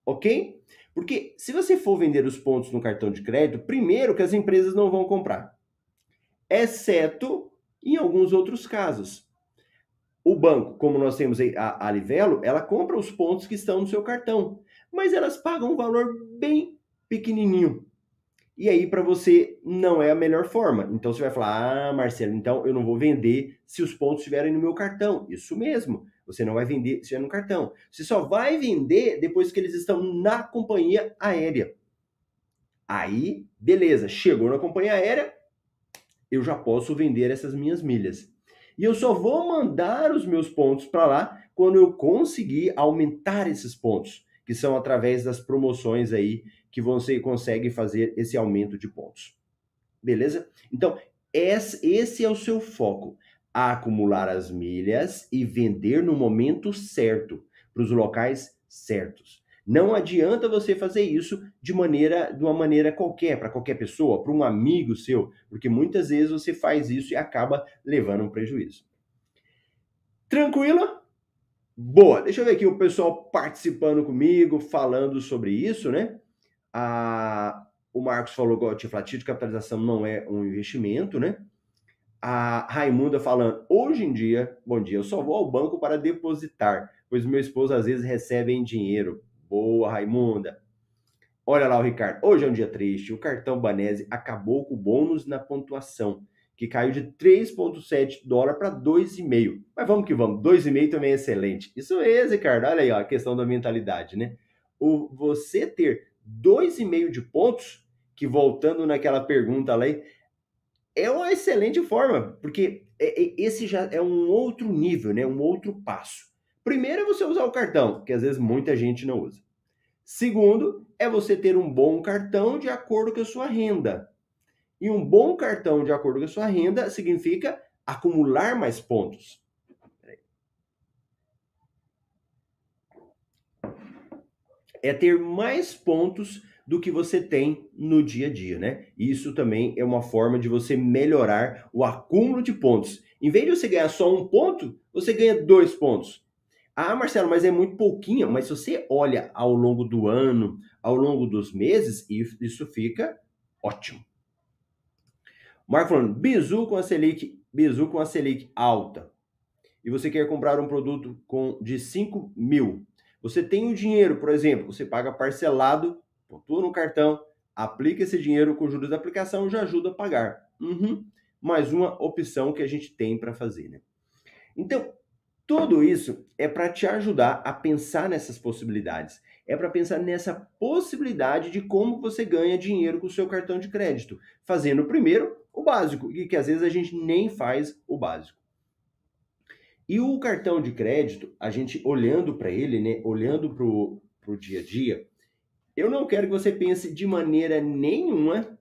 Ok? 0.05 0.61
Porque 0.93 1.33
se 1.35 1.51
você 1.51 1.75
for 1.75 1.97
vender 1.97 2.23
os 2.25 2.37
pontos 2.37 2.71
no 2.71 2.79
cartão 2.79 3.11
de 3.11 3.23
crédito, 3.23 3.65
primeiro 3.65 4.15
que 4.15 4.21
as 4.21 4.33
empresas 4.33 4.75
não 4.75 4.91
vão 4.91 5.05
comprar, 5.05 5.57
exceto 6.47 7.51
em 7.83 7.97
alguns 7.97 8.33
outros 8.33 8.67
casos. 8.67 9.27
O 10.23 10.35
banco, 10.35 10.77
como 10.77 10.99
nós 10.99 11.15
temos 11.15 11.39
a, 11.57 11.87
a 11.87 11.91
Livelo, 11.91 12.41
ela 12.43 12.61
compra 12.61 12.99
os 12.99 13.09
pontos 13.09 13.47
que 13.47 13.55
estão 13.55 13.81
no 13.81 13.87
seu 13.87 14.03
cartão, 14.03 14.61
mas 14.91 15.11
elas 15.11 15.37
pagam 15.37 15.73
um 15.73 15.75
valor 15.75 16.23
bem 16.37 16.77
pequenininho. 17.07 17.88
E 18.59 18.67
aí 18.67 18.85
para 18.85 19.01
você 19.01 19.57
não 19.63 20.03
é 20.03 20.11
a 20.11 20.15
melhor 20.15 20.45
forma. 20.45 20.89
Então 20.91 21.13
você 21.13 21.21
vai 21.21 21.31
falar: 21.31 21.89
"Ah, 21.89 21.93
Marcelo, 21.93 22.33
então 22.33 22.67
eu 22.67 22.73
não 22.73 22.85
vou 22.85 22.97
vender 22.97 23.57
se 23.65 23.81
os 23.81 23.93
pontos 23.93 24.19
estiverem 24.19 24.51
no 24.51 24.59
meu 24.59 24.73
cartão". 24.73 25.25
Isso 25.29 25.55
mesmo. 25.55 26.05
Você 26.27 26.43
não 26.43 26.55
vai 26.55 26.65
vender 26.65 26.95
se 26.95 27.01
estiver 27.03 27.21
no 27.21 27.29
cartão. 27.29 27.71
Você 27.89 28.03
só 28.03 28.21
vai 28.27 28.57
vender 28.57 29.17
depois 29.21 29.49
que 29.49 29.61
eles 29.61 29.73
estão 29.73 30.03
na 30.03 30.43
companhia 30.43 31.15
aérea. 31.17 31.73
Aí, 32.85 33.45
beleza, 33.57 34.09
chegou 34.09 34.49
na 34.49 34.59
companhia 34.59 34.93
aérea, 34.93 35.33
eu 36.29 36.43
já 36.43 36.55
posso 36.55 36.93
vender 36.93 37.31
essas 37.31 37.53
minhas 37.53 37.81
milhas. 37.81 38.29
E 38.77 38.83
eu 38.83 38.93
só 38.93 39.13
vou 39.13 39.47
mandar 39.47 40.11
os 40.11 40.25
meus 40.25 40.49
pontos 40.49 40.85
para 40.85 41.05
lá 41.05 41.43
quando 41.55 41.75
eu 41.75 41.93
conseguir 41.93 42.73
aumentar 42.75 43.47
esses 43.47 43.73
pontos, 43.73 44.25
que 44.45 44.53
são 44.53 44.75
através 44.75 45.23
das 45.23 45.39
promoções 45.39 46.11
aí 46.11 46.43
que 46.71 46.81
você 46.81 47.19
consegue 47.19 47.69
fazer 47.69 48.13
esse 48.17 48.37
aumento 48.37 48.77
de 48.77 48.87
pontos. 48.87 49.37
Beleza? 50.01 50.49
Então, 50.71 50.97
esse 51.33 52.23
é 52.23 52.29
o 52.29 52.35
seu 52.35 52.59
foco. 52.59 53.17
Acumular 53.53 54.29
as 54.29 54.51
milhas 54.51 55.27
e 55.31 55.43
vender 55.43 56.03
no 56.03 56.15
momento 56.15 56.71
certo, 56.71 57.43
para 57.73 57.83
os 57.83 57.91
locais 57.91 58.57
certos. 58.67 59.43
Não 59.65 59.93
adianta 59.93 60.49
você 60.49 60.73
fazer 60.75 61.03
isso 61.03 61.43
de 61.61 61.73
maneira 61.73 62.31
de 62.31 62.43
uma 62.43 62.53
maneira 62.53 62.91
qualquer, 62.91 63.39
para 63.39 63.49
qualquer 63.49 63.75
pessoa, 63.75 64.23
para 64.23 64.31
um 64.31 64.43
amigo 64.43 64.95
seu, 64.95 65.31
porque 65.47 65.69
muitas 65.69 66.09
vezes 66.09 66.31
você 66.31 66.53
faz 66.53 66.89
isso 66.89 67.13
e 67.13 67.15
acaba 67.15 67.63
levando 67.85 68.23
um 68.23 68.29
prejuízo. 68.29 68.83
Tranquilo? 70.27 70.99
Boa. 71.77 72.21
Deixa 72.21 72.41
eu 72.41 72.45
ver 72.45 72.51
aqui 72.51 72.65
o 72.65 72.77
pessoal 72.77 73.25
participando 73.25 74.03
comigo, 74.03 74.59
falando 74.59 75.21
sobre 75.21 75.51
isso, 75.51 75.91
né? 75.91 76.18
A, 76.73 77.65
o 77.93 78.01
Marcos 78.01 78.33
falou 78.33 78.57
que 78.75 78.95
ativo 78.95 79.19
de 79.19 79.25
capitalização 79.25 79.79
não 79.79 80.05
é 80.05 80.27
um 80.27 80.45
investimento, 80.45 81.19
né? 81.19 81.37
A 82.21 82.67
Raimunda 82.69 83.19
falando, 83.19 83.65
hoje 83.69 84.03
em 84.03 84.11
dia, 84.11 84.57
bom 84.65 84.81
dia, 84.81 84.97
eu 84.97 85.03
só 85.03 85.21
vou 85.21 85.35
ao 85.35 85.49
banco 85.49 85.79
para 85.79 85.97
depositar, 85.97 86.91
pois 87.09 87.25
meu 87.25 87.39
esposo 87.39 87.73
às 87.73 87.85
vezes 87.85 88.05
recebe 88.05 88.51
em 88.51 88.63
dinheiro. 88.63 89.23
Boa, 89.49 89.89
Raimunda. 89.89 90.61
Olha 91.51 91.67
lá 91.67 91.79
o 91.79 91.81
Ricardo. 91.81 92.23
Hoje 92.23 92.45
é 92.45 92.47
um 92.47 92.53
dia 92.53 92.67
triste. 92.67 93.11
O 93.11 93.17
cartão 93.17 93.59
Banese 93.59 94.05
acabou 94.11 94.65
com 94.65 94.75
o 94.75 94.77
bônus 94.77 95.25
na 95.25 95.39
pontuação, 95.39 96.21
que 96.55 96.67
caiu 96.67 96.91
de 96.91 97.01
3,7 97.13 98.19
dólar 98.23 98.53
para 98.53 98.69
2,5. 98.69 99.63
Mas 99.75 99.87
vamos 99.87 100.05
que 100.05 100.13
vamos. 100.13 100.43
2,5 100.43 100.91
também 100.91 101.11
é 101.11 101.15
excelente. 101.15 101.71
Isso 101.75 101.99
é, 102.01 102.23
Ricardo. 102.27 102.65
Olha 102.65 102.83
aí 102.83 102.91
ó, 102.91 102.99
a 102.99 103.03
questão 103.03 103.35
da 103.35 103.47
mentalidade, 103.47 104.15
né? 104.15 104.35
O, 104.79 105.09
você 105.15 105.65
ter 105.65 106.08
2,5 106.41 107.09
de 107.09 107.21
pontos, 107.21 107.85
que 108.15 108.27
voltando 108.27 108.85
naquela 108.85 109.21
pergunta 109.21 109.75
lá, 109.75 109.85
é 110.95 111.09
uma 111.09 111.31
excelente 111.31 111.81
forma, 111.81 112.37
porque 112.41 112.85
é, 112.99 113.21
é, 113.21 113.33
esse 113.37 113.65
já 113.65 113.89
é 113.91 114.01
um 114.01 114.27
outro 114.27 114.71
nível, 114.71 115.13
né? 115.13 115.25
Um 115.25 115.39
outro 115.39 115.81
passo. 115.83 116.27
Primeiro 116.63 117.03
é 117.03 117.05
você 117.05 117.23
usar 117.23 117.45
o 117.45 117.51
cartão, 117.51 118.03
que 118.03 118.11
às 118.11 118.21
vezes 118.21 118.37
muita 118.37 118.75
gente 118.75 119.05
não 119.05 119.19
usa. 119.21 119.41
Segundo, 120.03 120.85
é 120.97 121.09
você 121.09 121.35
ter 121.35 121.55
um 121.55 121.71
bom 121.71 122.01
cartão 122.01 122.59
de 122.59 122.67
acordo 122.67 123.13
com 123.13 123.21
a 123.21 123.25
sua 123.25 123.45
renda. 123.45 124.09
E 124.81 124.89
um 124.89 125.03
bom 125.03 125.35
cartão 125.35 125.83
de 125.83 125.91
acordo 125.91 126.19
com 126.19 126.25
a 126.25 126.29
sua 126.29 126.47
renda 126.47 126.89
significa 126.89 127.61
acumular 127.85 128.55
mais 128.55 128.79
pontos. 128.79 129.41
É 134.83 134.93
ter 134.93 135.19
mais 135.19 135.73
pontos 135.73 136.43
do 136.65 136.79
que 136.79 136.91
você 136.91 137.21
tem 137.21 137.67
no 137.75 138.03
dia 138.03 138.27
a 138.27 138.29
dia, 138.31 138.59
né? 138.59 138.85
Isso 138.97 139.33
também 139.33 139.73
é 139.77 139.83
uma 139.83 140.01
forma 140.01 140.37
de 140.37 140.47
você 140.47 140.77
melhorar 140.77 141.67
o 141.73 141.83
acúmulo 141.83 142.43
de 142.43 142.53
pontos. 142.53 143.03
Em 143.21 143.31
vez 143.31 143.45
de 143.45 143.51
você 143.51 143.67
ganhar 143.67 143.89
só 143.89 144.15
um 144.15 144.27
ponto, 144.27 144.79
você 144.93 145.11
ganha 145.11 145.43
dois 145.43 145.73
pontos. 145.73 146.23
Ah, 146.75 146.95
Marcelo, 146.95 147.29
mas 147.29 147.43
é 147.43 147.51
muito 147.51 147.75
pouquinho. 147.75 148.31
Mas 148.31 148.45
se 148.45 148.51
você 148.51 148.85
olha 148.89 149.31
ao 149.33 149.53
longo 149.53 149.83
do 149.83 150.07
ano, 150.07 150.59
ao 150.81 150.95
longo 150.95 151.25
dos 151.25 151.51
meses, 151.51 152.05
isso 152.09 152.65
fica 152.67 153.19
ótimo. 153.61 154.05
Marco 155.67 155.89
falando, 155.89 156.13
bizu 156.13 156.65
com 156.67 156.77
a 156.77 156.83
Selic, 156.83 157.39
bizu 157.53 157.87
com 157.87 157.99
a 157.99 158.05
Selic 158.05 158.51
alta. 158.55 159.11
E 159.83 159.89
você 159.89 160.09
quer 160.09 160.27
comprar 160.27 160.59
um 160.59 160.67
produto 160.67 161.21
com 161.27 161.59
de 161.61 161.77
5 161.79 162.31
mil. 162.35 162.85
Você 163.21 163.43
tem 163.43 163.69
o 163.71 163.75
dinheiro, 163.75 164.17
por 164.17 164.29
exemplo, 164.29 164.71
você 164.71 164.85
paga 164.85 165.11
parcelado, 165.11 166.01
pontua 166.27 166.61
no 166.61 166.71
cartão, 166.71 167.19
aplica 167.55 168.03
esse 168.03 168.17
dinheiro 168.17 168.55
com 168.55 168.69
juros 168.69 168.89
da 168.89 168.95
aplicação 168.95 169.49
já 169.49 169.63
ajuda 169.63 169.89
a 169.89 169.93
pagar. 169.93 170.47
Uhum. 170.59 171.05
Mais 171.41 171.73
uma 171.73 172.01
opção 172.01 172.53
que 172.53 172.63
a 172.63 172.67
gente 172.67 172.93
tem 172.95 173.17
para 173.17 173.33
fazer, 173.33 173.67
né? 173.67 173.81
Então, 174.55 174.93
tudo 175.45 175.83
isso 175.83 176.25
é 176.37 176.47
para 176.47 176.69
te 176.69 176.85
ajudar 176.87 177.41
a 177.43 177.51
pensar 177.51 178.07
nessas 178.07 178.37
possibilidades. 178.37 179.21
É 179.47 179.57
para 179.57 179.69
pensar 179.69 179.99
nessa 179.99 180.47
possibilidade 180.59 181.49
de 181.49 181.61
como 181.61 181.99
você 181.99 182.23
ganha 182.23 182.57
dinheiro 182.57 182.99
com 182.99 183.07
o 183.07 183.09
seu 183.09 183.27
cartão 183.27 183.59
de 183.59 183.67
crédito, 183.67 184.19
fazendo 184.45 184.85
primeiro 184.85 185.35
o 185.51 185.63
básico, 185.63 186.11
e 186.11 186.27
que 186.27 186.37
às 186.37 186.47
vezes 186.47 186.63
a 186.63 186.69
gente 186.69 186.95
nem 186.95 187.29
faz 187.29 187.77
o 187.87 187.97
básico. 187.97 188.38
E 189.89 189.99
o 189.99 190.19
cartão 190.19 190.61
de 190.61 190.71
crédito, 190.71 191.33
a 191.39 191.49
gente 191.49 191.81
olhando 191.83 192.35
para 192.35 192.51
ele, 192.51 192.79
né, 192.79 193.01
olhando 193.03 193.49
para 193.49 193.65
o 193.65 194.37
dia 194.37 194.59
a 194.59 194.63
dia, 194.63 195.07
eu 195.75 195.89
não 195.89 196.05
quero 196.05 196.27
que 196.27 196.31
você 196.31 196.51
pense 196.51 196.93
de 196.93 197.07
maneira 197.07 197.59
nenhuma 197.59 198.57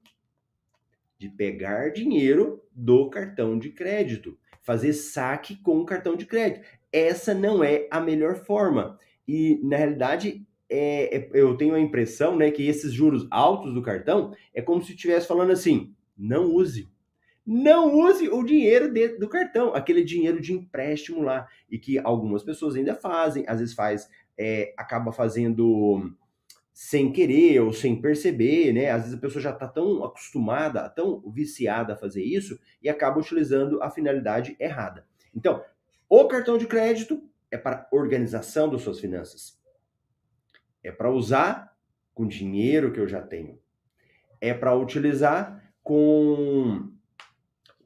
de 1.19 1.29
pegar 1.29 1.93
dinheiro 1.93 2.63
do 2.73 3.11
cartão 3.11 3.59
de 3.59 3.71
crédito, 3.71 4.39
fazer 4.63 4.93
saque 4.93 5.57
com 5.57 5.79
o 5.79 5.85
cartão 5.85 6.17
de 6.17 6.25
crédito 6.25 6.65
essa 6.93 7.35
não 7.35 7.63
é 7.63 7.87
a 7.91 8.01
melhor 8.01 8.37
forma. 8.37 8.99
E, 9.27 9.61
na 9.63 9.77
realidade, 9.77 10.47
é, 10.69 11.17
é, 11.17 11.31
eu 11.35 11.57
tenho 11.57 11.75
a 11.75 11.81
impressão 11.81 12.37
né, 12.37 12.51
que 12.51 12.67
esses 12.67 12.93
juros 12.93 13.27
altos 13.31 13.75
do 13.75 13.83
cartão 13.83 14.35
é 14.55 14.63
como 14.63 14.83
se 14.83 14.93
estivesse 14.93 15.27
falando 15.27 15.51
assim: 15.51 15.95
não 16.17 16.53
use. 16.53 16.89
Não 17.51 17.99
use 17.99 18.29
o 18.29 18.45
dinheiro 18.45 18.93
de, 18.93 19.17
do 19.17 19.27
cartão, 19.27 19.75
aquele 19.75 20.05
dinheiro 20.05 20.39
de 20.39 20.53
empréstimo 20.53 21.23
lá. 21.23 21.49
E 21.71 21.79
que 21.79 21.99
algumas 21.99 22.43
pessoas 22.43 22.77
ainda 22.77 22.95
fazem, 22.95 23.43
às 23.49 23.59
vezes 23.59 23.75
faz, 23.75 24.07
é, 24.37 24.75
acaba 24.77 25.13
fazendo 25.13 26.15
sem 26.75 27.11
querer 27.11 27.61
ou 27.61 27.73
sem 27.73 27.99
perceber, 27.99 28.75
né? 28.75 28.91
Às 28.91 29.05
vezes 29.05 29.17
a 29.17 29.21
pessoa 29.21 29.41
já 29.41 29.51
está 29.51 29.67
tão 29.67 30.05
acostumada, 30.05 30.87
tão 30.91 31.23
viciada 31.31 31.95
a 31.95 31.97
fazer 31.97 32.23
isso 32.23 32.61
e 32.83 32.89
acaba 32.91 33.19
utilizando 33.19 33.83
a 33.83 33.91
finalidade 33.91 34.55
errada. 34.61 35.07
Então, 35.35 35.65
o 36.07 36.29
cartão 36.29 36.59
de 36.59 36.67
crédito 36.67 37.23
é 37.51 37.57
para 37.57 37.89
organização 37.91 38.69
das 38.69 38.83
suas 38.83 39.01
finanças. 39.01 39.59
É 40.85 40.93
para 40.93 41.11
usar 41.11 41.75
com 42.13 42.29
dinheiro 42.29 42.93
que 42.93 43.01
eu 43.01 43.09
já 43.09 43.23
tenho. 43.23 43.59
é 44.39 44.53
para 44.53 44.77
utilizar 44.77 45.73
com, 45.83 46.93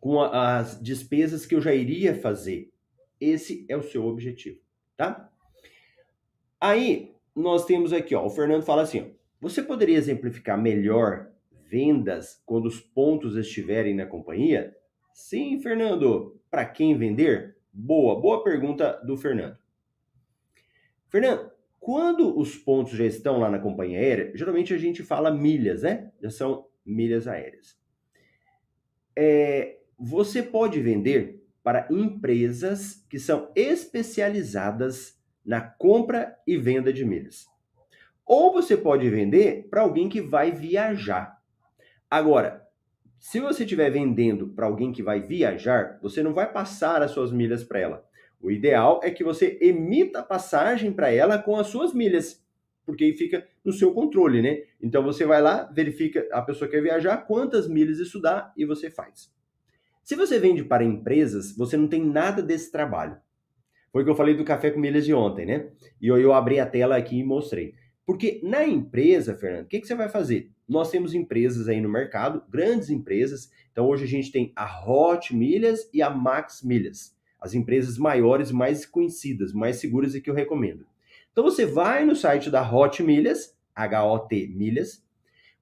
com 0.03 0.21
as 0.21 0.83
despesas 0.83 1.47
que 1.47 1.55
eu 1.55 1.61
já 1.61 1.73
iria 1.73 2.13
fazer. 2.13 2.73
Esse 3.21 3.65
é 3.69 3.77
o 3.77 3.85
seu 3.85 4.05
objetivo, 4.05 4.59
tá? 4.97 5.31
Aí, 6.61 7.15
nós 7.37 7.65
temos 7.67 7.93
aqui, 7.93 8.13
ó, 8.13 8.27
o 8.27 8.31
Fernando 8.31 8.65
fala 8.65 8.83
assim, 8.83 9.01
ó, 9.01 9.05
você 9.41 9.63
poderia 9.63 9.97
exemplificar 9.97 10.61
melhor 10.61 11.31
vendas 11.53 12.43
quando 12.45 12.67
os 12.67 12.81
pontos 12.81 13.37
estiverem 13.37 13.95
na 13.95 14.05
companhia? 14.05 14.77
Sim, 15.15 15.61
Fernando. 15.63 16.37
Para 16.51 16.65
quem 16.65 16.99
vender? 16.99 17.57
Boa, 17.73 18.21
boa 18.21 18.43
pergunta 18.43 19.01
do 19.07 19.17
Fernando. 19.17 19.57
Fernando, 21.09 21.49
quando 21.79 22.37
os 22.37 22.57
pontos 22.57 22.95
já 22.95 23.07
estão 23.07 23.39
lá 23.39 23.49
na 23.49 23.61
companhia 23.61 24.01
aérea, 24.01 24.33
geralmente 24.35 24.75
a 24.75 24.79
gente 24.79 25.05
fala 25.05 25.31
milhas, 25.31 25.83
né? 25.83 26.11
Já 26.21 26.31
são 26.31 26.67
milhas 26.85 27.29
aéreas. 27.29 27.81
É, 29.17 29.79
você 30.05 30.43
pode 30.43 30.81
vender 30.81 31.47
para 31.63 31.87
empresas 31.89 33.07
que 33.09 33.21
são 33.21 33.53
especializadas 33.55 35.17
na 35.47 35.61
compra 35.61 36.37
e 36.45 36.57
venda 36.57 36.93
de 36.93 37.05
milhas. 37.05 37.47
Ou 38.27 38.53
você 38.53 38.77
pode 38.77 39.09
vender 39.09 39.69
para 39.71 39.83
alguém 39.83 40.09
que 40.09 40.21
vai 40.21 40.51
viajar. 40.51 41.41
Agora, 42.11 42.67
se 43.21 43.39
você 43.39 43.63
estiver 43.63 43.91
vendendo 43.91 44.49
para 44.49 44.67
alguém 44.67 44.91
que 44.91 45.05
vai 45.05 45.21
viajar, 45.21 46.01
você 46.03 46.21
não 46.21 46.35
vai 46.35 46.53
passar 46.53 47.01
as 47.01 47.13
suas 47.13 47.31
milhas 47.31 47.63
para 47.63 47.79
ela. 47.79 48.05
O 48.41 48.51
ideal 48.51 49.01
é 49.05 49.11
que 49.13 49.23
você 49.23 49.57
emita 49.61 50.19
a 50.19 50.25
passagem 50.25 50.93
para 50.93 51.13
ela 51.13 51.39
com 51.39 51.55
as 51.55 51.69
suas 51.69 51.95
milhas, 51.95 52.45
porque 52.85 53.05
aí 53.05 53.13
fica 53.13 53.47
no 53.65 53.73
seu 53.73 53.95
controle, 53.95 54.43
né? 54.43 54.65
Então 54.83 55.01
você 55.05 55.25
vai 55.25 55.41
lá, 55.41 55.63
verifica 55.73 56.27
a 56.33 56.43
pessoa 56.43 56.69
quer 56.69 56.83
viajar, 56.83 57.19
quantas 57.19 57.69
milhas 57.69 58.01
isso 58.01 58.21
dá 58.21 58.53
e 58.57 58.65
você 58.65 58.91
faz. 58.91 59.31
Se 60.03 60.17
você 60.17 60.39
vende 60.39 60.65
para 60.65 60.85
empresas, 60.85 61.57
você 61.57 61.77
não 61.77 61.87
tem 61.87 62.05
nada 62.05 62.43
desse 62.43 62.73
trabalho. 62.73 63.17
Foi 63.93 64.03
o 64.03 64.05
que 64.05 64.11
eu 64.11 64.17
falei 64.17 64.35
do 64.35 64.45
café 64.45 64.71
com 64.71 64.81
milhas 64.81 65.05
de 65.05 65.15
ontem, 65.15 65.47
né? 65.47 65.69
E 66.01 66.09
eu, 66.09 66.19
eu 66.19 66.33
abri 66.33 66.59
a 66.59 66.67
tela 66.67 66.97
aqui 66.97 67.19
e 67.19 67.25
mostrei. 67.25 67.75
Porque 68.05 68.41
na 68.43 68.67
empresa, 68.67 69.37
Fernando, 69.37 69.65
o 69.65 69.69
que, 69.69 69.81
que 69.81 69.87
você 69.87 69.95
vai 69.95 70.09
fazer? 70.09 70.51
Nós 70.69 70.91
temos 70.91 71.15
empresas 71.15 71.69
aí 71.69 71.81
no 71.81 71.89
mercado, 71.89 72.43
grandes 72.49 72.91
empresas. 72.91 73.51
Então 73.71 73.87
hoje 73.87 74.05
a 74.05 74.09
gente 74.09 74.33
tem 74.33 74.53
a 74.57 74.89
Hot 74.89 75.35
Milhas 75.35 75.89
e 75.93 76.03
a 76.03 76.11
Max 76.11 76.63
Milhas. 76.63 77.15
As 77.41 77.55
empresas 77.55 77.99
maiores, 77.99 78.51
mais 78.51 78.85
conhecidas, 78.87 79.53
mais 79.53 79.77
seguras 79.77 80.15
e 80.15 80.21
que 80.21 80.31
eu 80.31 80.35
recomendo. 80.35 80.85
Então 81.31 81.45
você 81.45 81.65
vai 81.65 82.05
no 82.05 82.17
site 82.17 82.51
da 82.51 82.63
Hot 82.69 83.03
Milhas, 83.03 83.57
H-O-T 83.75 84.49
Milhas, 84.49 85.05